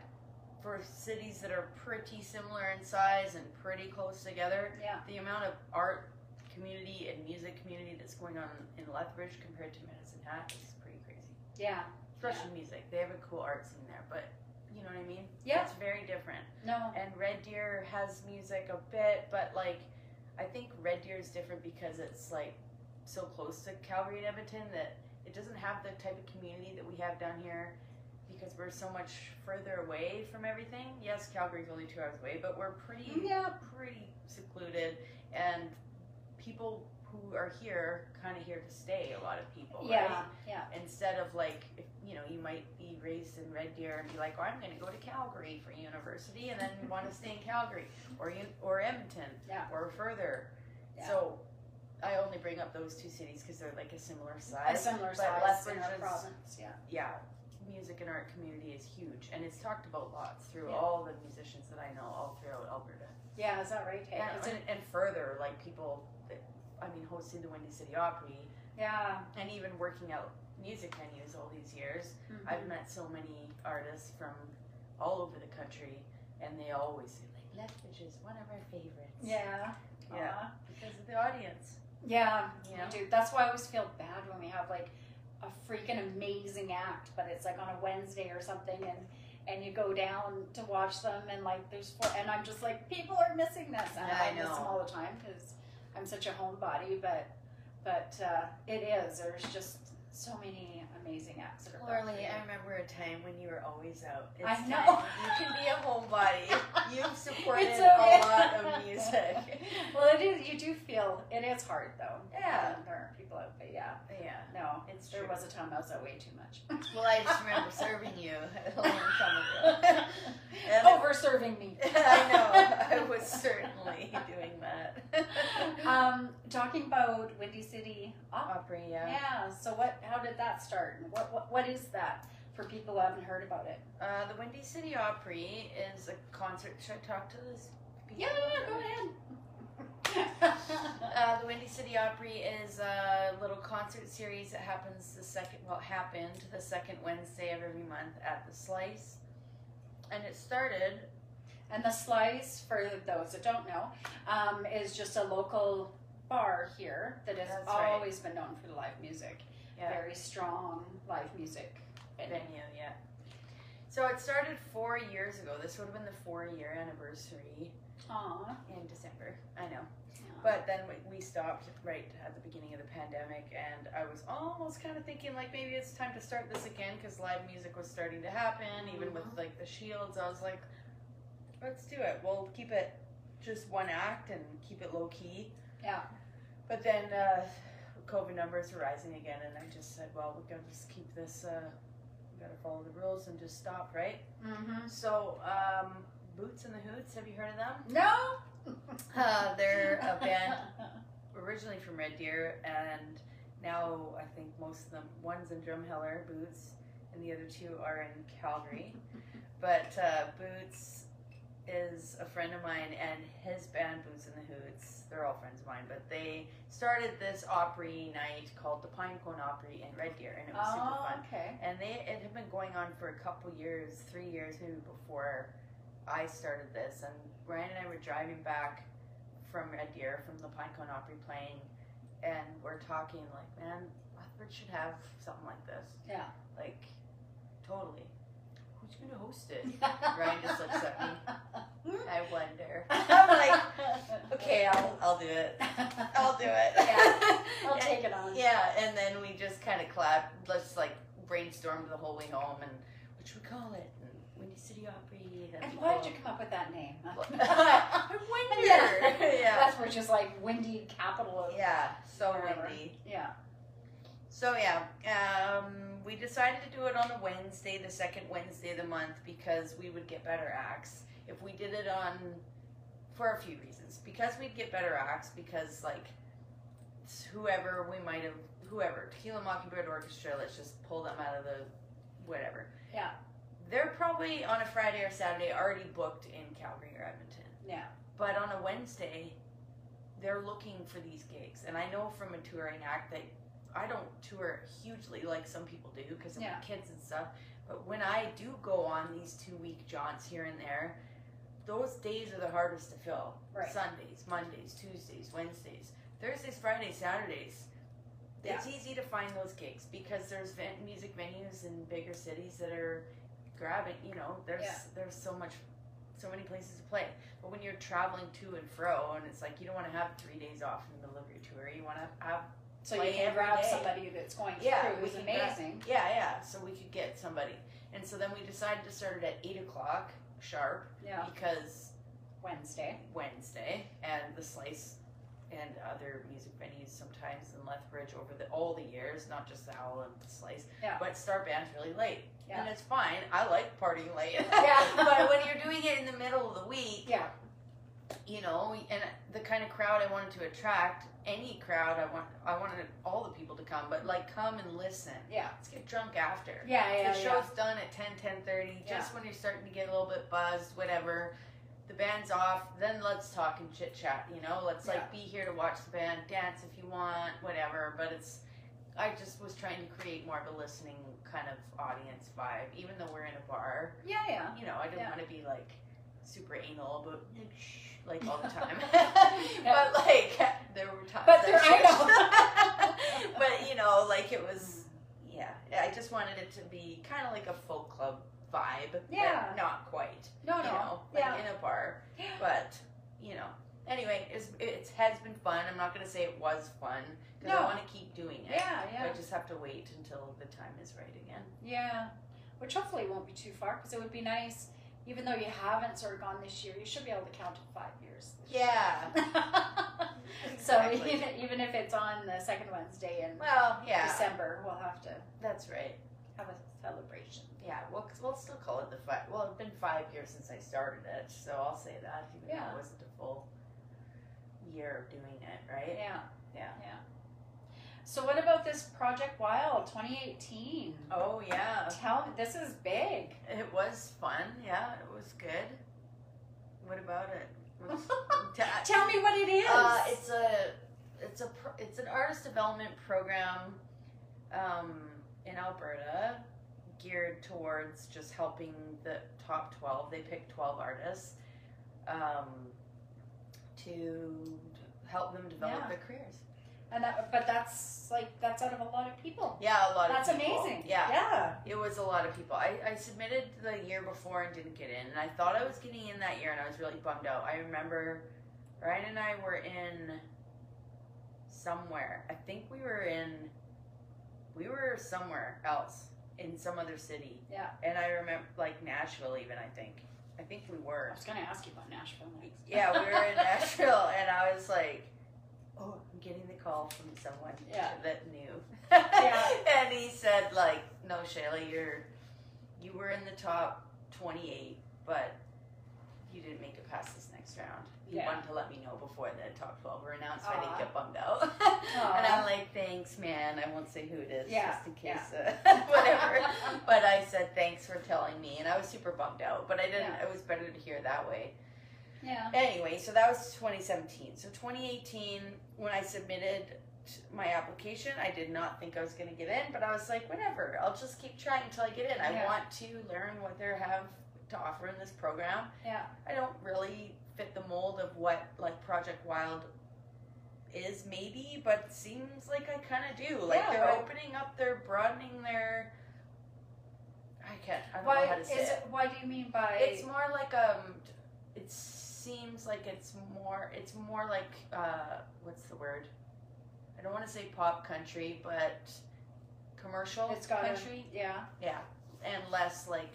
[0.65, 4.99] For cities that are pretty similar in size and pretty close together, Yeah.
[5.05, 6.09] the amount of art
[6.55, 8.49] community and music community that's going on
[8.79, 11.29] in Lethbridge compared to Medicine Hat is pretty crazy.
[11.55, 11.83] Yeah.
[12.15, 12.89] Especially music.
[12.89, 14.23] They have a cool art scene there, but
[14.73, 15.27] you know what I mean?
[15.43, 15.61] Yeah.
[15.61, 16.43] It's very different.
[16.65, 16.91] No.
[16.95, 19.81] And Red Deer has music a bit, but like
[20.39, 22.57] I think Red Deer is different because it's like
[23.05, 24.97] so close to Calgary and Edmonton that
[25.27, 27.75] it doesn't have the type of community that we have down here
[28.37, 29.11] because we're so much
[29.45, 30.87] further away from everything.
[31.03, 33.25] Yes, Calgary's only two hours away, but we're pretty mm-hmm.
[33.27, 33.49] Yeah.
[33.77, 34.97] pretty secluded
[35.33, 35.63] and
[36.37, 40.03] people who are here kind of here to stay a lot of people Yeah.
[40.05, 40.63] right Yeah.
[40.75, 44.17] instead of like if, you know you might be raised in red deer and be
[44.17, 47.31] like oh i'm going to go to calgary for university and then want to stay
[47.31, 47.85] in calgary
[48.19, 49.65] or you or edmonton Yeah.
[49.71, 50.47] or further
[50.97, 51.07] Yeah.
[51.07, 51.39] so
[52.03, 55.09] i only bring up those two cities because they're like a similar A size similar
[55.09, 56.57] but size Lethbridge our province.
[56.59, 56.67] Yeah.
[56.89, 57.11] yeah
[57.71, 60.75] music and art community is huge and it's talked about lots through Yeah.
[60.75, 63.61] all the musicians that i know all throughout alberta Yeah.
[63.61, 64.05] Is that right?
[64.09, 64.21] Hey?
[64.21, 66.41] and, and, and further like people that,
[66.81, 68.37] i mean hosting the windy city opry
[68.77, 69.19] yeah.
[69.37, 72.47] and even working out music venues all these years Mhm.
[72.51, 74.33] I've met so many artists from
[74.99, 75.99] all over the country,
[76.41, 79.19] and they always say like Lethbridge is one of our favorites.
[79.21, 79.73] Yeah.
[80.13, 80.31] Yeah.
[80.43, 80.51] Aw.
[80.73, 81.75] because of the audience.
[82.07, 82.85] Yeah, You know?
[83.09, 84.89] That's why I always feel bad when we have like
[85.45, 88.97] a freaking amazing act, but it's like on a Wednesday or something, and
[89.47, 92.89] and you go down to watch them, and like there's four, and I'm just like
[92.89, 95.53] people are missing this, and I I, miss them all the time because
[95.95, 97.29] I'm such a homebody, but
[97.83, 99.19] but uh, it is.
[99.19, 99.77] There's just
[100.11, 101.91] so many amazing acts that are.
[101.91, 104.31] I remember a time when you were always out.
[104.39, 104.69] It's I time.
[104.69, 105.03] know.
[105.23, 106.95] You can be a homebody.
[106.95, 108.21] You've supported okay.
[108.23, 109.61] a lot of music.
[109.95, 110.47] well, it is.
[110.47, 112.17] You do feel it is hard though.
[112.33, 112.75] Yeah.
[112.77, 113.91] Um, there are people out, but yeah,
[114.23, 114.83] yeah, no.
[114.87, 115.29] it's There true.
[115.29, 116.61] was a time I was out way too much.
[116.95, 118.31] Well, I just remember serving you
[118.77, 119.37] a long time
[119.91, 120.03] ago.
[120.71, 121.77] And Over serving me.
[121.83, 122.97] I know.
[123.03, 125.03] I was certainly doing that.
[125.85, 128.55] Um, talking about Windy City Opera.
[128.59, 129.07] Opry, yeah.
[129.07, 129.49] Yeah.
[129.51, 129.97] So what?
[130.01, 130.97] How did that start?
[131.03, 131.31] And what?
[131.33, 133.79] What, what is that for people who haven't heard about it?
[134.01, 136.75] Uh, the Windy City Opry is a concert.
[136.83, 137.69] Should I talk to this?
[138.07, 138.23] people?
[138.23, 138.67] Yeah.
[138.67, 139.09] Go ahead.
[141.15, 145.79] Uh, the Windy City Opry is a little concert series that happens the second, well,
[145.79, 149.15] happened the second Wednesday of every month at the Slice.
[150.11, 150.99] And it started,
[151.71, 153.85] and the Slice, for those that don't know,
[154.27, 155.93] um, is just a local
[156.29, 157.91] bar here that has That's right.
[157.93, 159.39] always been known for the live music.
[159.77, 161.75] yeah, Very strong live music.
[162.17, 162.33] venue.
[162.33, 162.91] venue, yeah.
[163.89, 165.53] So it started four years ago.
[165.61, 167.71] This would have been the four year anniversary
[168.09, 168.55] Aw.
[168.69, 169.33] in December.
[169.57, 169.79] I know.
[170.45, 174.79] But then we- stopped right at the beginning of the pandemic, and I was almost
[174.83, 177.89] kind of thinking like maybe it's time to start this again because live music was
[177.89, 179.37] starting to happen, even with Mhm.
[179.37, 180.17] like the shields.
[180.19, 180.61] I was like,
[181.63, 182.19] let's do it.
[182.23, 182.93] We'll keep it
[183.41, 185.51] just one act and keep it low key.
[185.83, 186.03] Yeah.
[186.67, 187.47] But then uh,
[188.05, 191.43] COVID numbers were rising again, and I just said, well, we gotta just keep this.
[191.43, 191.71] Uh,
[192.33, 194.21] we gotta follow the rules and just stop, right?
[194.43, 194.87] Mm-hmm.
[194.87, 196.05] So, um,
[196.37, 197.73] Boots and the Hoots, have you heard of them?
[197.89, 198.75] No.
[199.15, 200.55] Uh, they're a band
[201.37, 203.19] originally from Red Deer, and
[203.63, 206.71] now I think most of them, one's in Drumheller, Boots,
[207.13, 208.91] and the other two are in Calgary.
[209.61, 211.03] but uh, Boots
[211.67, 215.61] is a friend of mine, and his band, Boots and the Hoots, they're all friends
[215.61, 220.37] of mine, but they started this Opry night called the Pinecone Opry in Red Deer,
[220.39, 221.19] and it was super Oh, fun.
[221.27, 221.57] okay.
[221.63, 225.49] And they it had been going on for a couple years, three years maybe before
[226.07, 227.01] I started this.
[227.03, 227.13] And
[227.47, 228.87] Ryan and I were driving back
[229.51, 231.59] from Red Deer from the Pinecone Opry playing,
[232.23, 233.83] and we're talking like, man,
[234.17, 234.93] Lethbridge should have
[235.23, 235.93] something like this.
[236.09, 236.25] Yeah.
[236.57, 236.81] Like,
[237.67, 238.03] totally.
[238.81, 239.65] Who's gonna host it?
[240.19, 241.93] Ryan just looks at me.
[242.09, 242.83] I wonder.
[242.89, 243.61] I'm like,
[244.33, 245.59] okay, I'll I'll do it.
[246.15, 246.73] I'll do it.
[246.77, 248.35] Yeah, I'll And- take it on.
[248.35, 250.47] Yeah, and then we just kind of clapped.
[250.49, 250.91] Let's like
[251.29, 252.71] brainstormed the whole way home, and
[253.17, 253.89] what should we call it?
[254.01, 255.14] And Windy City Opry.
[255.61, 256.95] And why did you come up with that name?
[257.05, 257.15] I
[258.29, 258.65] wonder.
[258.65, 259.55] yeah.
[259.57, 261.89] That's which is like windy capital of Yeah.
[262.17, 262.97] So windy.
[263.07, 263.31] yeah.
[264.29, 265.73] So yeah, um,
[266.05, 269.75] we decided to do it on a Wednesday, the second Wednesday of the month, because
[269.81, 272.11] we would get better acts if we did it on,
[273.13, 273.99] for a few reasons.
[274.03, 276.05] Because we'd get better acts, because like
[277.31, 278.33] whoever we might have,
[278.65, 281.57] whoever Tequila Mockingbird Orchestra, let's just pull them out of the
[282.25, 282.65] whatever.
[282.93, 283.11] Yeah.
[283.69, 287.45] They're probably on a Friday or Saturday already booked in Calgary or Edmonton.
[287.67, 287.85] Yeah.
[288.17, 289.33] But on a Wednesday,
[290.21, 293.21] they're looking for these gigs, and I know from a touring act that
[293.75, 296.55] I don't tour hugely like some people do because of Yeah.
[296.59, 297.27] my kids and stuff.
[297.67, 300.95] But when I do go on these two week jaunts here and there,
[301.65, 303.33] those days are the hardest to fill.
[303.53, 303.69] Right.
[303.71, 305.91] Sundays, Mondays, Tuesdays, Wednesdays,
[306.21, 307.65] Thursdays, Fridays, Saturdays.
[308.43, 310.53] It's easy to find those gigs because there's
[310.85, 313.03] music venues in bigger cities that are
[313.57, 313.95] grabbing.
[314.07, 314.77] You know, there's Yeah.
[314.95, 315.51] there's so much,
[316.17, 317.07] so many places to play.
[317.41, 320.11] But when you're traveling to and fro, and it's like you don't want to have
[320.17, 321.69] three days off in the middle of your tour.
[321.69, 322.41] You want to have
[322.83, 323.67] So you can grab day.
[323.69, 325.83] somebody that's going Yeah, through is can grab- amazing.
[325.87, 326.41] yeah, yeah.
[326.41, 327.55] So we could get somebody,
[327.93, 331.25] and so then we decided to start it at eight o'clock sharp Yeah.
[331.25, 331.91] because
[332.43, 332.99] Wednesday.
[333.13, 334.97] Wednesday, and the Slice
[335.51, 339.73] and other music venues sometimes in Lethbridge over the all the years, not just the
[339.77, 340.65] Owl and the Slice.
[340.81, 340.97] Yeah.
[340.99, 342.19] But start bands really late,
[342.49, 342.61] Yeah.
[342.61, 343.17] and it's fine.
[343.31, 344.35] I like partying late.
[344.51, 344.83] Yeah.
[344.95, 347.27] but when you're doing it in the middle of the week, Yeah.
[348.27, 349.01] you know, and
[349.33, 353.23] the kind of crowd I wanted to attract, any crowd I want, I wanted all
[353.23, 355.13] the people to come, but like come and listen.
[355.31, 355.47] Yeah.
[355.57, 356.63] Let's get drunk after.
[356.67, 357.31] Yeah, yeah, the yeah.
[357.31, 358.05] show's done at 10,
[358.45, 361.35] 10.30, just when you're starting to get a little bit buzzed, whatever.
[361.87, 364.59] The band's off, then let's talk and chit chat, you know?
[364.65, 367.93] Let's like be here to watch the band, dance if you want, whatever.
[367.97, 368.39] But it's,
[368.97, 370.95] I just was trying to create more of a listening
[371.31, 373.93] kind of audience vibe, even though we're in a bar.
[374.05, 374.47] Yeah, yeah.
[374.59, 375.09] You know, I didn't Yeah.
[375.11, 375.69] want to be like
[376.23, 377.77] super anal but like, shh,
[378.07, 378.77] like all the time.
[379.63, 379.89] Yeah.
[379.93, 380.39] But like,
[380.73, 381.25] there were times.
[381.27, 382.95] But there- I
[383.27, 383.33] should.
[383.37, 384.85] but you know, like it was,
[385.31, 385.49] yeah.
[385.71, 388.21] I just wanted it to be kind of like a folk club
[388.55, 388.91] vibe.
[388.91, 389.53] but Yeah.
[389.57, 390.29] not quite.
[390.45, 390.71] No, You no.
[390.71, 391.35] know, like yeah.
[391.41, 392.01] in a bar.
[392.39, 392.77] But
[393.21, 393.47] you know,
[393.87, 395.61] anyway, it's it has been fun.
[395.69, 397.03] I'm not gonna say it was fun
[397.39, 398.51] because I want to keep doing it.
[398.51, 399.03] Yeah, yeah.
[399.11, 401.41] I just have to wait until the time is right again.
[401.63, 402.09] Yeah,
[402.59, 404.67] which hopefully won't be too far because it would be nice,
[405.07, 407.55] even though you haven't sort of gone this year, you should be able to count
[407.55, 408.31] to five years.
[408.47, 409.09] Yeah.
[410.57, 415.01] so even, even if it's on the second Wednesday in Well, yeah, December, we'll have
[415.03, 415.09] to
[415.41, 415.95] that's right.
[416.37, 417.43] have a celebration.
[417.65, 419.21] Yeah, well, we'll still call it the five.
[419.31, 422.65] Well, it's been five years since I started it, so I'll say that, even Yeah.
[422.69, 423.47] though it wasn't a full
[424.73, 425.95] year of doing it, right?
[425.97, 426.19] Yeah.
[426.55, 426.69] Yeah.
[426.81, 426.95] Yeah.
[428.03, 430.93] So what about this Project Wild 2018?
[431.11, 433.35] Oh yeah, Tell me, this is big.
[433.49, 434.43] it was fun.
[434.63, 435.49] Yeah, it was good.
[436.85, 437.47] What about it?
[437.79, 438.07] What's-
[438.89, 439.65] Tell me what it is.
[439.67, 440.71] Uh, it's a
[441.19, 441.49] it's a
[441.79, 443.73] it's an artist development program
[444.53, 444.93] um,
[445.47, 446.37] in Alberta
[447.01, 448.73] geared towards just helping
[449.03, 451.33] the top 12 they pick 12 artists
[452.07, 452.45] um,
[453.83, 454.35] to
[455.05, 455.87] help them develop Yeah.
[455.87, 456.35] their careers
[456.91, 459.57] and that, but that's like that's out of a lot of people.
[459.61, 460.61] yeah a lot That's of people.
[460.63, 460.83] amazing.
[460.87, 461.53] yeah Yeah.
[461.65, 464.89] it was a lot of people I, I submitted the year before and didn't get
[464.89, 467.25] in and i thought i was getting in that year and i was really bummed
[467.27, 468.21] out i remember
[468.81, 470.19] ryan and i were in
[471.49, 473.31] somewhere i think we were in
[474.55, 476.05] we were somewhere else
[476.39, 477.67] in some other city Yeah.
[477.83, 479.95] and i remember like nashville even i think
[480.39, 481.11] i think we were.
[481.13, 482.53] I was gonna ask you about Nashville next.
[482.67, 485.07] yeah we were in nashville and i was like
[485.79, 487.91] oh i'm getting the call from someone Yeah.
[488.03, 488.51] that knew
[488.91, 489.49] Yeah.
[489.77, 492.03] and he said like no shaela you're
[492.81, 493.85] you were in the top
[494.19, 495.35] 28 but
[496.33, 498.27] you didn't make it past this next round he Yeah.
[498.27, 500.93] wanted to let me know before the top 12 were announced so i didn't get
[500.93, 504.87] bummed out and i'm like thanks man i won't say who it is Yeah, just
[504.87, 505.53] in case uh,
[505.87, 506.45] whatever
[506.85, 509.85] but i said thanks for telling me and i was super bummed out but i
[509.85, 510.23] didn't Yeah.
[510.23, 511.53] it was better to hear that way
[512.23, 512.49] Yeah.
[512.53, 514.35] Anyway, so that was 2017.
[514.35, 515.41] So 2018,
[515.77, 516.63] when I submitted
[517.31, 520.09] my application, I did not think I was going to get in, but I was
[520.09, 522.19] like, whatever, I'll just keep trying until I get in.
[522.19, 524.05] I want to learn what they have
[524.49, 525.65] to offer in this program.
[525.85, 526.01] Yeah.
[526.27, 529.61] I don't really fit the mold of what like Project Wild
[530.73, 533.39] is, maybe, but seems like I kind of do.
[533.45, 533.97] Like Yeah, they're right.
[534.01, 535.93] opening up, they're broadening their.
[537.43, 537.83] I can't.
[537.93, 538.57] I don't Why know how to is it.
[538.61, 538.87] it?
[538.89, 539.77] Why do you mean by?
[539.79, 540.93] It's more like um,
[541.55, 543.71] it seems like it's more.
[543.75, 546.07] It's more like uh, what's the word?
[546.97, 548.81] I don't want to say pop country, but
[549.81, 551.05] commercial It's got a- country.
[551.13, 551.41] yeah.
[551.61, 551.77] Yeah,
[552.23, 553.13] and less like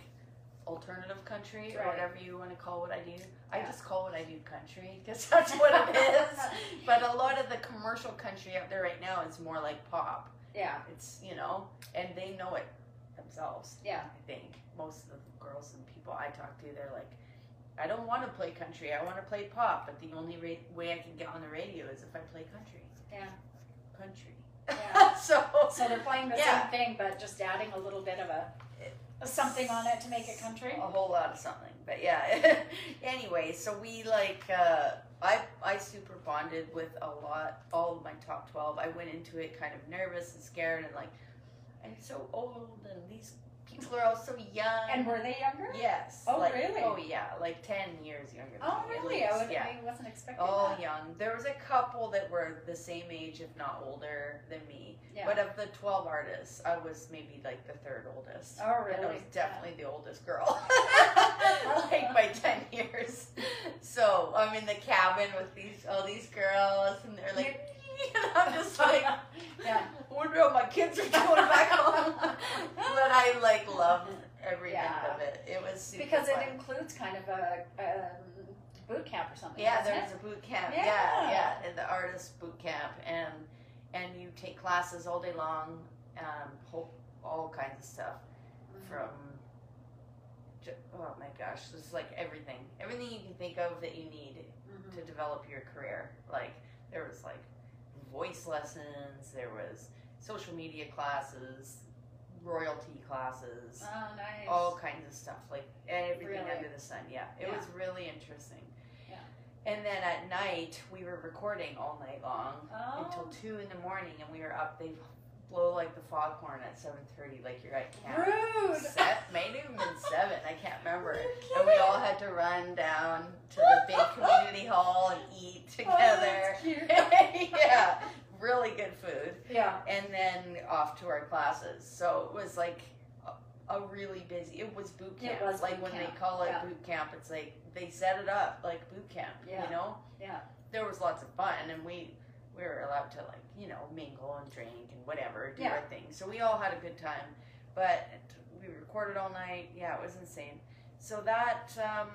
[0.66, 1.88] alternative country or Right.
[1.88, 3.14] whatever you want to call what I do.
[3.52, 3.66] I Yeah.
[3.66, 6.38] just call what I do country because that's what it is.
[6.86, 10.30] but a lot of the commercial country out there right now is more like pop.
[10.54, 10.78] Yeah.
[10.90, 12.66] It's you know, and they know it
[13.16, 13.76] themselves.
[13.84, 14.02] Yeah.
[14.04, 17.10] I think most of the girls and people I talk to, they're like,
[17.78, 18.92] I don't want to play country.
[18.92, 21.48] I want to play pop, but the only ra- way I can get on the
[21.48, 22.82] radio is if I play country.
[23.12, 23.26] Yeah.
[23.98, 24.34] Country.
[24.68, 25.14] Yeah.
[25.28, 26.62] so, So they're playing the Yeah.
[26.62, 28.69] same thing, but just adding a little bit of a, a
[29.24, 30.72] something on it to make it country.
[30.76, 31.72] a whole lot of something.
[31.86, 32.56] But yeah.
[33.02, 34.92] anyway, so we like uh,
[35.22, 38.78] I I super bonded with a lot all of my top twelve.
[38.78, 41.12] I went into it kind of nervous and scared and like
[41.84, 43.32] I'm so old and these
[43.70, 44.88] people are all so young.
[44.92, 45.70] And were they younger?
[45.76, 46.24] yes.
[46.26, 46.82] Oh, like- really?
[46.84, 48.58] Oh yeah, like ten years younger.
[48.58, 49.24] Than Oh, me, really?
[49.24, 49.66] I, would, yeah.
[49.80, 50.80] I wasn't expecting All that.
[50.80, 51.14] young.
[51.18, 54.98] There was a couple that were the same age, if not older, than me.
[55.14, 55.26] Yeah.
[55.26, 58.58] But of the twelve artists, I was maybe like the third oldest.
[58.62, 60.46] Oh, And I was definitely the oldest girl.
[61.90, 63.26] like by ten years.
[63.80, 67.60] So I'm in the cabin with these all these girls, and they're like,
[68.14, 69.04] and I'm just like,
[69.64, 69.82] yeah.
[70.10, 71.12] Wonder how my kids are doing
[71.48, 72.14] back home.
[72.76, 74.10] but I like loved
[74.44, 74.82] every Yeah.
[74.82, 75.44] minute of it.
[75.46, 76.42] It was super Because fun.
[76.42, 78.46] it includes kind of a, um,
[78.88, 79.62] boot camp or something.
[79.62, 80.16] Yeah, there's it?
[80.16, 80.74] a boot camp.
[80.76, 80.84] Yeah.
[80.86, 81.30] Yeah,
[81.62, 83.32] yeah, in the artist boot camp, and
[83.94, 85.78] and you take classes all day long,
[86.18, 86.90] um, whole,
[87.24, 88.16] all kinds of stuff
[88.74, 88.88] Mhm.
[88.88, 89.08] from.
[90.94, 94.94] Oh my gosh, just like everything, everything you can think of that you need Mhm.
[94.94, 96.10] to develop your career.
[96.30, 96.52] Like
[96.92, 97.42] there was like
[98.12, 99.88] voice lessons, there was
[100.18, 101.78] social media classes,
[102.44, 104.48] royalty classes, Oh, nice.
[104.48, 106.50] all kinds of stuff, like everything Really?
[106.50, 106.98] under the sun.
[107.10, 107.56] Yeah, it Yeah.
[107.56, 108.64] was really interesting.
[109.08, 109.16] Yeah.
[109.66, 113.04] And then at night, we were recording all night long Oh.
[113.04, 114.78] until two in the morning, and we were up.
[114.78, 114.92] They
[115.50, 118.24] blow like the foghorn at seven thirty, like you're at camp.
[118.26, 118.76] Rude.
[118.78, 120.38] Set, maybe even been seven.
[120.46, 121.20] I can't remember.
[121.56, 123.60] And we all had to run down to
[123.96, 126.56] big community hall and eat Oh, together.
[126.62, 126.78] cute.
[127.56, 127.98] yeah,
[128.40, 129.76] really good food Yeah.
[129.88, 131.84] and then off to our classes.
[131.84, 132.80] So it was like
[133.26, 134.60] a, a really busy.
[134.60, 135.40] It was boot camp.
[135.40, 136.64] It was like when camp, they call it yeah.
[136.64, 139.34] boot camp, it's like they set it up like boot camp.
[139.48, 139.64] Yeah.
[139.64, 139.96] You know.
[140.20, 140.40] Yeah.
[140.72, 142.10] There was lots of fun, and we
[142.56, 145.72] we were allowed to like you know mingle and drink and whatever, do Yeah.
[145.72, 146.04] our thing.
[146.10, 147.26] So we all had a good time,
[147.74, 148.08] but
[148.60, 149.70] we recorded all night.
[149.76, 150.60] Yeah, it was insane.
[150.98, 151.70] So that.
[151.82, 152.08] um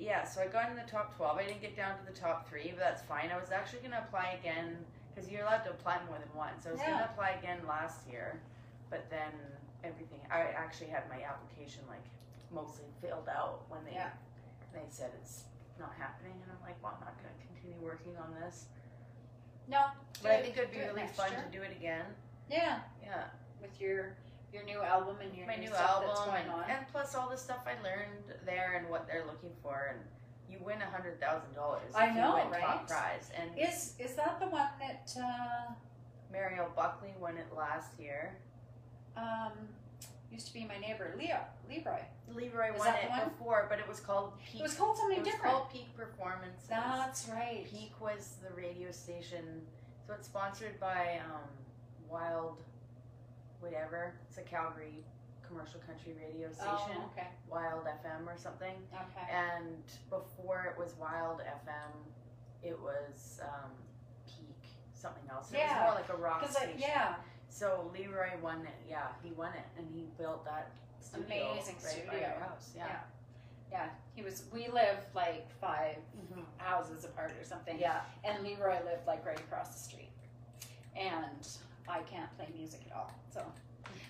[0.00, 1.38] yeah, so I got in the top 12.
[1.38, 3.30] I didn't get down to the top three, but that's fine.
[3.30, 4.78] I was actually going to apply again
[5.14, 6.66] because you're allowed to apply more than once.
[6.66, 8.40] I was going to apply again last year,
[8.88, 9.32] but then
[9.84, 10.20] everything.
[10.30, 12.04] I actually had my application like
[12.50, 14.10] mostly filled out when they Yeah.
[14.72, 15.44] they said it's
[15.78, 18.66] not happening, and I'm like, well, I'm not going to continue working on this.
[19.68, 19.86] No.
[20.22, 21.44] But I think it'd be really fun year.
[21.44, 22.04] to do it again.
[22.50, 22.80] Yeah.
[23.02, 23.24] Yeah,
[23.60, 24.16] With your
[24.52, 26.64] your new album and your my new, new stuff album, that's going and, on.
[26.70, 30.00] and plus all the stuff I learned there and what they're looking for, and
[30.50, 31.92] you win a hundred thousand dollars.
[31.94, 32.60] I know, you win right?
[32.62, 35.72] Top prize, and Is is that the one that uh,
[36.32, 38.36] Mariel Buckley won it last year.
[39.16, 39.52] um,
[40.32, 41.38] used to be my neighbor, Leo
[41.68, 42.00] Leroy?
[42.32, 43.28] Leroy Is won it one?
[43.28, 44.60] before, but it was called Peak.
[44.60, 45.52] It was called something it was different.
[45.54, 46.68] called Peak Performances.
[46.68, 47.66] That's right.
[47.68, 49.44] Peak was the radio station.
[50.06, 51.48] So it's sponsored by um,
[52.08, 52.58] Wild,
[53.60, 54.14] whatever.
[54.28, 55.04] It's a Calgary
[55.46, 56.96] commercial country radio station.
[57.00, 57.26] Oh, okay.
[57.50, 58.74] Wild FM or something.
[58.94, 59.32] Okay.
[59.32, 61.92] And before it was Wild FM,
[62.62, 63.70] it was um,
[64.26, 65.50] Peak something else.
[65.52, 65.84] It Yeah.
[65.86, 66.78] was more like a rock station.
[66.78, 67.16] yeah,
[67.48, 68.74] So Leroy won it.
[68.88, 72.18] Yeah, he won it, and he built that studio Amazing right by studio.
[72.20, 72.70] your house.
[72.76, 73.00] Yeah.
[73.72, 74.44] yeah, he was.
[74.52, 76.44] We live like 5 Mhm.
[76.58, 77.76] houses apart or something.
[77.78, 78.02] Yeah.
[78.22, 80.10] And Leroy lived like right across the street.
[80.94, 81.46] And
[81.90, 83.42] I can't play music at all, so.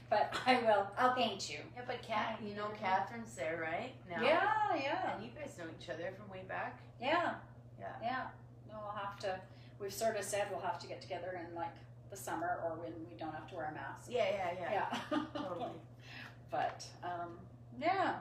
[0.08, 0.86] But I will.
[0.98, 1.58] I'll paint you.
[1.76, 3.92] Yeah, but Kat, you know Catherine's there, right?
[4.10, 4.22] Now.
[4.22, 4.42] Yeah,
[4.76, 6.80] yeah, And you guys know each other from way back.
[7.00, 7.34] yeah,
[7.78, 7.86] Yeah.
[8.02, 8.22] yeah.
[8.68, 9.38] No, we'll have to.
[9.78, 11.74] We've sort of said we'll have to get together in like
[12.10, 14.10] the summer or when we don't have to wear a mask.
[14.10, 14.98] Yeah, yeah, yeah.
[15.12, 15.18] Yeah.
[15.34, 15.66] Totally.
[16.50, 17.38] But um,
[17.80, 18.14] yeah.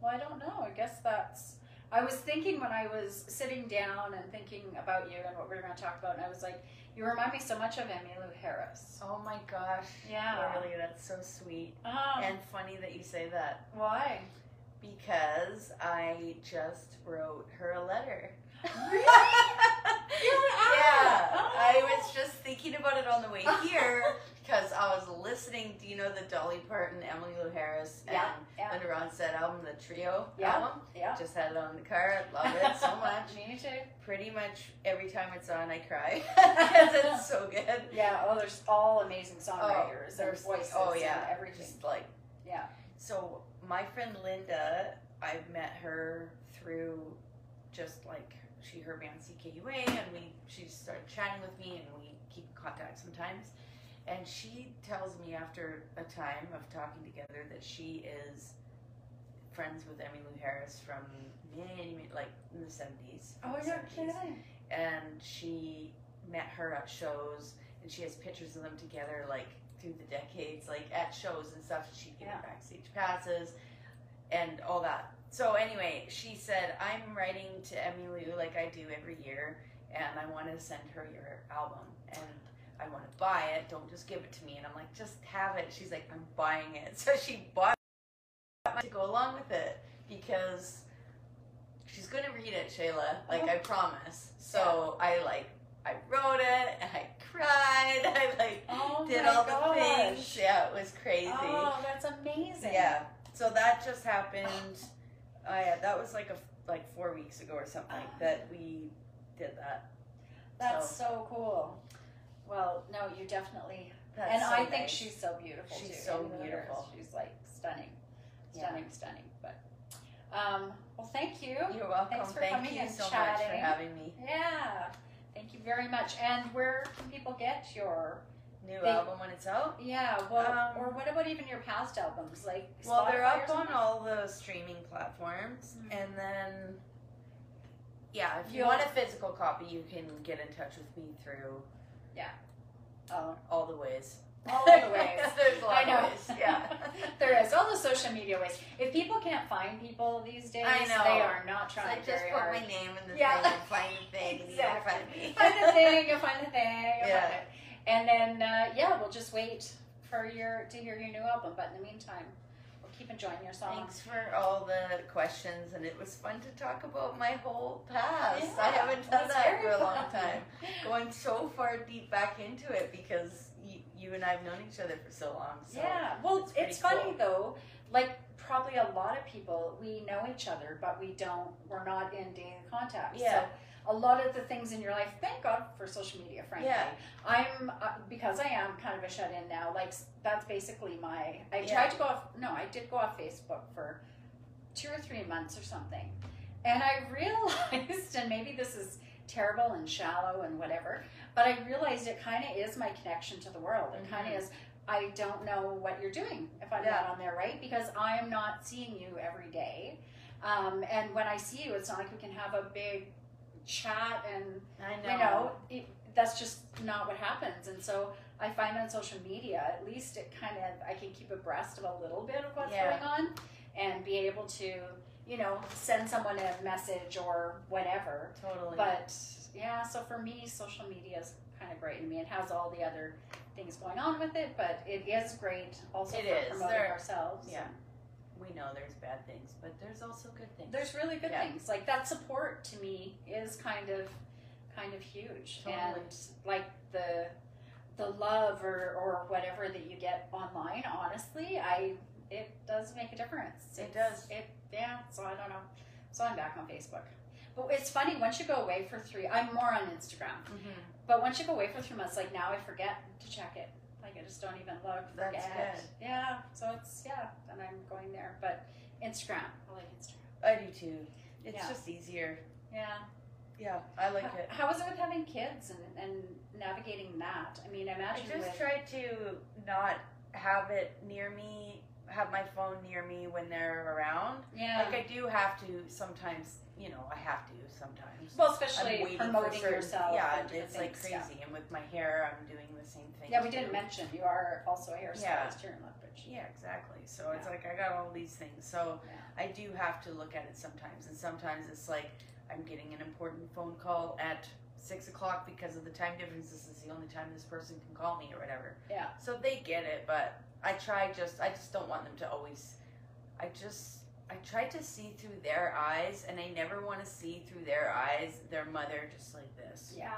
[0.00, 0.64] Well, I don't know.
[0.64, 1.56] I guess that's.
[1.90, 5.56] I was thinking when I was sitting down and thinking about you and what we
[5.56, 6.64] were going to talk about, and I was like,
[6.96, 9.00] you remind me so much of Emmylou Harris.
[9.02, 9.84] Oh my gosh.
[10.10, 10.52] Yeah.
[10.58, 11.74] Really, that's so sweet.
[11.84, 14.20] Um, And funny that you say that why?
[14.80, 18.30] because I just wrote her a letter.
[18.90, 19.04] Really?
[19.04, 21.28] yeah.
[21.32, 21.52] Oh.
[21.58, 24.04] I was just thinking about it on the way here
[24.46, 25.74] because I was listening.
[25.80, 28.70] Do you know the Dolly Parton, Emily Lou Harris, Yeah, and yeah.
[28.70, 30.54] Linda Ronstadt album, the trio Yeah.
[30.56, 30.80] album?
[30.94, 31.16] Yeah.
[31.18, 32.24] Just had it on the car.
[32.32, 33.34] Love it so much.
[33.34, 33.68] Me too.
[34.04, 37.82] Pretty much every time it's on, I cry because it's so good.
[37.92, 38.24] Yeah.
[38.28, 41.60] Oh, there's all amazing songwriters and there's- voices oh yeah, and everything.
[41.60, 42.04] Just like
[42.46, 42.66] Yeah.
[42.98, 47.00] So my friend Linda, I've met her through
[47.72, 48.32] just like
[48.62, 52.44] she heard me on CKUA, and we she started chatting with me, and we keep
[52.48, 53.48] in contact sometimes.
[54.08, 58.04] And she tells me after a time of talking together that she
[58.34, 58.52] is
[59.52, 61.02] friends with Emmylou Harris from
[61.56, 63.34] many, like in the seventies.
[63.44, 63.82] Oh, you're
[64.70, 65.92] and she
[66.30, 69.46] met her at shows and she has pictures of them together like
[69.80, 72.36] through the decades like at shows and stuff she'd give Yeah.
[72.38, 73.52] her backstage passes
[74.32, 79.16] and all that so anyway she said i'm writing to emmylou like i do every
[79.24, 79.56] year
[79.94, 81.78] and i want to send her your album
[82.12, 82.22] and
[82.80, 85.14] i want to buy it don't just give it to me and i'm like just
[85.24, 87.74] have it she's like i'm buying it so she bought
[88.74, 90.80] my to go along with it because
[91.86, 93.16] she's gonna read it, Shaela.
[93.28, 93.42] Like.
[93.48, 94.30] I promise.
[94.38, 95.48] So I like
[95.84, 98.02] I wrote it and I cried.
[98.04, 99.76] I like Oh did all gosh.
[99.76, 99.80] the
[100.14, 100.36] things.
[100.38, 101.30] Yeah, it was crazy.
[101.32, 102.72] Oh, that's amazing.
[102.72, 103.04] Yeah.
[103.34, 104.48] So that just happened.
[105.48, 106.36] Oh yeah, that was like a
[106.68, 108.14] like four weeks ago or something Ah.
[108.18, 108.90] that we
[109.38, 109.90] did that.
[110.58, 111.78] That's So- so cool.
[112.48, 115.94] Well, no, you definitely That's and so I think she's so beautiful She's too.
[116.04, 116.88] so beautiful.
[116.96, 117.90] She's like stunning,
[118.54, 118.66] Yeah.
[118.68, 119.24] stunning, stunning.
[119.42, 119.60] But
[120.32, 121.56] um, well, thank you.
[121.76, 122.18] You're welcome.
[122.18, 124.12] Thanks for Thank coming you and so much for having me.
[124.22, 124.86] Yeah,
[125.34, 126.14] thank you very much.
[126.22, 128.18] And where can people get your?
[128.66, 129.76] New They- album when it's out.
[129.80, 132.68] Yeah, well, Um, or what about even your past albums, like?
[132.84, 135.94] Well, they're up on all the streaming platforms, Mhm.
[135.96, 136.80] and then
[138.12, 141.14] yeah, if you You'll- want a physical copy, you can get in touch with me
[141.22, 141.62] through
[143.12, 144.16] Oh, all the ways.
[144.48, 145.20] all the ways.
[145.36, 145.98] There's a lot I know.
[145.98, 146.38] of ways.
[146.38, 146.62] Yeah.
[147.18, 148.58] there is all the social media ways.
[148.78, 151.04] If people can't find people these days, I know.
[151.04, 152.54] they are not So trying I just very put hard.
[152.54, 153.42] my name in the Yeah.
[153.42, 154.54] thing and find the thing, Exactly.
[154.54, 155.34] you'll find me.
[155.36, 157.20] find the thing, you'll find the thing, you'll Yeah.
[157.28, 157.48] find it.
[157.86, 159.72] And then uh, yeah, we'll just wait
[160.10, 161.52] for your to hear your new album.
[161.56, 162.45] But in the meantime, we'll
[162.98, 163.76] keep enjoying your songs.
[163.76, 168.42] Thanks for all the questions, and it was fun to talk about my whole past.
[168.42, 170.20] Yeah, I haven't done that for a long fun.
[170.20, 170.42] time.
[170.84, 174.80] Going so far deep back into it because you, you and I have known each
[174.80, 175.58] other for so long.
[175.66, 176.16] So yeah.
[176.22, 177.56] Well, it's it's, pretty funny though.
[177.92, 181.50] Like probably a lot of people, we know each other, but we don't.
[181.68, 183.18] We're not in daily contact.
[183.18, 183.40] Yeah.
[183.40, 183.46] So
[183.88, 186.44] a lot of the things in your life, thank God for social media.
[186.48, 186.88] Frankly, Yeah.
[187.24, 189.72] I'm uh, because I am kind of a shut in now.
[189.74, 191.40] Like that's basically my.
[191.52, 191.74] I Yeah.
[191.74, 192.22] tried to go off.
[192.40, 194.00] No, I did go off Facebook for
[194.74, 196.10] two or three months or something,
[196.64, 202.06] and I realized, and maybe this is terrible and shallow and whatever, but I realized
[202.06, 203.94] it kind of is my connection to the world.
[203.94, 204.36] It kind Mhm.
[204.36, 204.50] of is.
[204.88, 206.90] I don't know what you're doing if I'm Yeah.
[206.92, 207.60] not on there, right?
[207.60, 209.98] Because I am not seeing you every day.
[210.44, 213.08] Um, and when I see you, it's not like we can have a big
[213.66, 215.12] chat and I know.
[215.12, 218.10] you know it, that's just not what happens and so
[218.40, 221.84] i find on social media at least it kind of i can keep abreast of
[221.84, 222.90] a little bit of what's Yeah.
[222.98, 223.28] going on
[223.78, 224.72] and be able to
[225.26, 228.76] you know send someone a message or whatever totally.
[228.76, 229.12] but
[229.54, 232.72] yeah so for me social media is kind of great to me it has all
[232.78, 233.14] the other
[233.56, 236.48] things going on with it but it is great also It for is.
[236.60, 237.64] promoting ourselves yeah.
[238.40, 240.70] We know there's bad things, but there's also good things.
[240.72, 241.48] there's really good Yeah.
[241.48, 244.08] things like that support to me is kind of
[244.74, 245.82] kind of huge Totally.
[245.82, 247.28] and like the
[247.96, 251.94] the love or or whatever that you get online honestly i
[252.30, 254.26] it does make a difference It does.
[254.30, 255.62] it yeah so i don't know
[256.12, 257.04] so i'm back on facebook
[257.56, 260.74] but it's funny once you go away for three i'm more on instagram Mhm.
[261.06, 263.70] but once you go away for three months like now i forget to check it
[264.20, 265.84] i just don't even look That's good.
[266.00, 268.66] yeah so it's yeah and i'm going there but
[269.04, 270.12] instagram i like instagram
[270.44, 270.98] I do too.
[271.44, 271.68] It's Yeah.
[271.68, 272.38] just easier.
[272.72, 272.98] yeah
[273.58, 274.30] Yeah, I like it.
[274.30, 274.48] How- it.
[274.50, 276.22] How is it with having kids and, and
[276.58, 277.58] navigating that?
[277.66, 279.36] I mean, I I just with try to
[279.66, 279.96] not
[280.32, 281.75] have it near me,
[282.08, 284.42] have my phone near me when they're around.
[284.56, 284.84] yeah.
[284.84, 288.32] Like I do have to sometimes, you know, I have to sometimes.
[288.36, 290.10] well, especially promoting certain- yourself.
[290.14, 291.42] Yeah, it's like things, crazy.
[291.42, 293.30] And with my hair, I'm doing the same thing.
[293.30, 293.58] Yeah, yeah we too.
[293.58, 295.58] didn't mention you are also a hairstylist Yeah.
[295.60, 296.24] here in Lethbridge.
[296.28, 296.98] Yeah, exactly.
[297.04, 298.66] So it's like I got all these things.
[298.66, 299.44] So Yeah.
[299.44, 302.10] I do have to look at it sometimes, and sometimes it's like
[302.50, 304.48] I'm getting an important phone call at
[304.78, 306.50] six o'clock because of the time difference.
[306.50, 308.76] This is the only time this person can call me or whatever.
[308.88, 309.08] Yeah.
[309.22, 312.74] So they get it, but I try just I just don't want them to always.
[313.40, 313.98] I just
[314.30, 317.92] I try to see through their eyes, and I never want to see through their
[317.94, 319.92] eyes their mother just like this.
[319.96, 320.10] Yeah,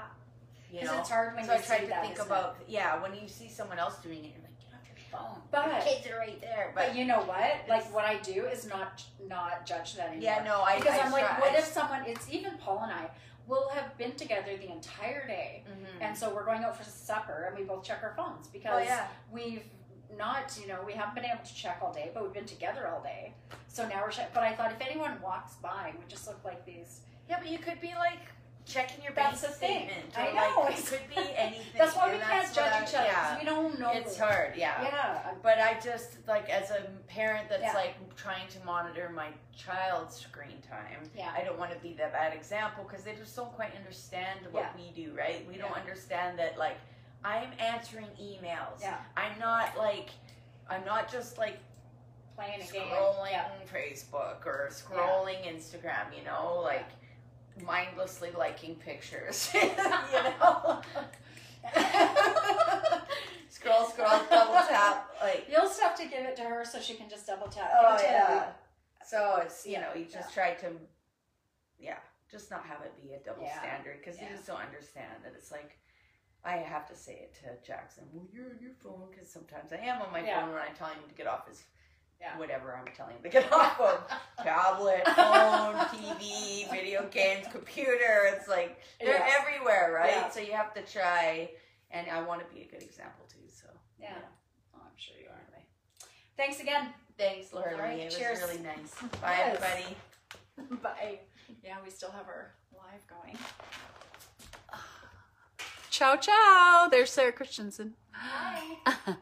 [0.71, 0.99] You because know.
[1.01, 2.29] it's hard when So you I try to that, think isn't it?
[2.29, 5.41] about yeah when you see someone else doing it, you're like get off your phone.
[5.51, 6.71] But- your kids are right there.
[6.73, 7.55] But you know what?
[7.67, 10.23] Like what I do is not not judge that anymore.
[10.23, 12.03] Yeah, no, I because I am like, try- what if someone?
[12.07, 13.09] It's even Paul and I
[13.45, 16.01] will have been together the entire day, Mhm.
[16.01, 18.83] and so we're going out for supper, and we both check our phones because Oh
[18.83, 19.63] yeah, we've
[20.17, 22.87] not, you know, we haven't been able to check all day, but we've been together
[22.87, 23.33] all day.
[23.67, 24.33] So now we're check.
[24.33, 27.01] But I thought if anyone walks by, we just look like these.
[27.29, 28.19] yeah, but you could be like
[28.65, 30.17] checking your That's bank statement.
[30.17, 30.61] I know.
[30.61, 31.61] Like, it could be anything.
[31.77, 33.05] That's why we and can't judge what each other.
[33.05, 33.91] Yeah, We don't know.
[33.93, 34.53] it's hard.
[34.55, 34.81] Yeah.
[34.83, 35.31] Yeah.
[35.41, 37.73] But I just like as a parent that's Yeah.
[37.73, 41.09] like trying to monitor my child's screen time.
[41.15, 41.31] Yeah.
[41.35, 44.71] I don't want to be that bad example because they just don't quite understand what
[44.77, 44.81] Yeah.
[44.95, 45.45] we do, right?
[45.47, 46.77] We don't understand that like
[47.23, 48.81] I'm answering emails.
[48.81, 48.97] Yeah.
[49.17, 50.09] I'm not like
[50.69, 51.57] I'm not just like
[52.35, 52.83] Playing a game.
[52.83, 53.49] scrolling Yeah.
[53.73, 56.87] Facebook or scrolling Instagram, you know, like
[57.65, 59.61] mindlessly liking pictures, you
[60.39, 60.81] know.
[63.49, 65.09] scroll, scroll, double tap.
[65.21, 67.69] Like, You'll just have to give it to her so she can just double tap.
[67.77, 68.45] oh it yeah.
[69.05, 70.67] So it's you Yeah, know you just try to,
[71.79, 71.97] yeah,
[72.31, 74.29] just not have it be a double Yeah, standard because yeah.
[74.29, 75.77] you just don't understand that it's like.
[76.45, 78.03] I have to say it to Jackson.
[78.13, 80.39] Well, you're on your phone because sometimes I am on my Yeah.
[80.41, 81.63] phone when I'm telling him to get off his
[82.21, 82.37] Yeah.
[82.37, 84.03] whatever I'm telling him to get off of
[84.43, 88.25] tablet, phone, TV, video games, computer.
[88.33, 89.35] It's like they're Yeah.
[89.39, 90.33] everywhere, right?
[90.33, 91.51] So you have to try,
[91.91, 93.47] and I want to be a good example too.
[93.49, 93.67] So
[93.97, 94.15] Yeah.
[94.75, 95.35] Oh, I'm sure you are.
[95.47, 95.65] Anyway.
[96.37, 96.93] Thanks again.
[97.17, 97.73] thanks, Laura.
[97.75, 97.99] All right.
[97.99, 98.39] It cheers.
[98.41, 98.95] was really nice.
[99.21, 99.61] Bye, Yes.
[99.61, 100.81] everybody.
[100.81, 101.19] Bye.
[101.63, 103.37] Yeah, we still have our live going.
[105.99, 106.87] Ciao, ciao.
[106.89, 107.95] There's Sarah Christensen.
[108.13, 108.77] Hi.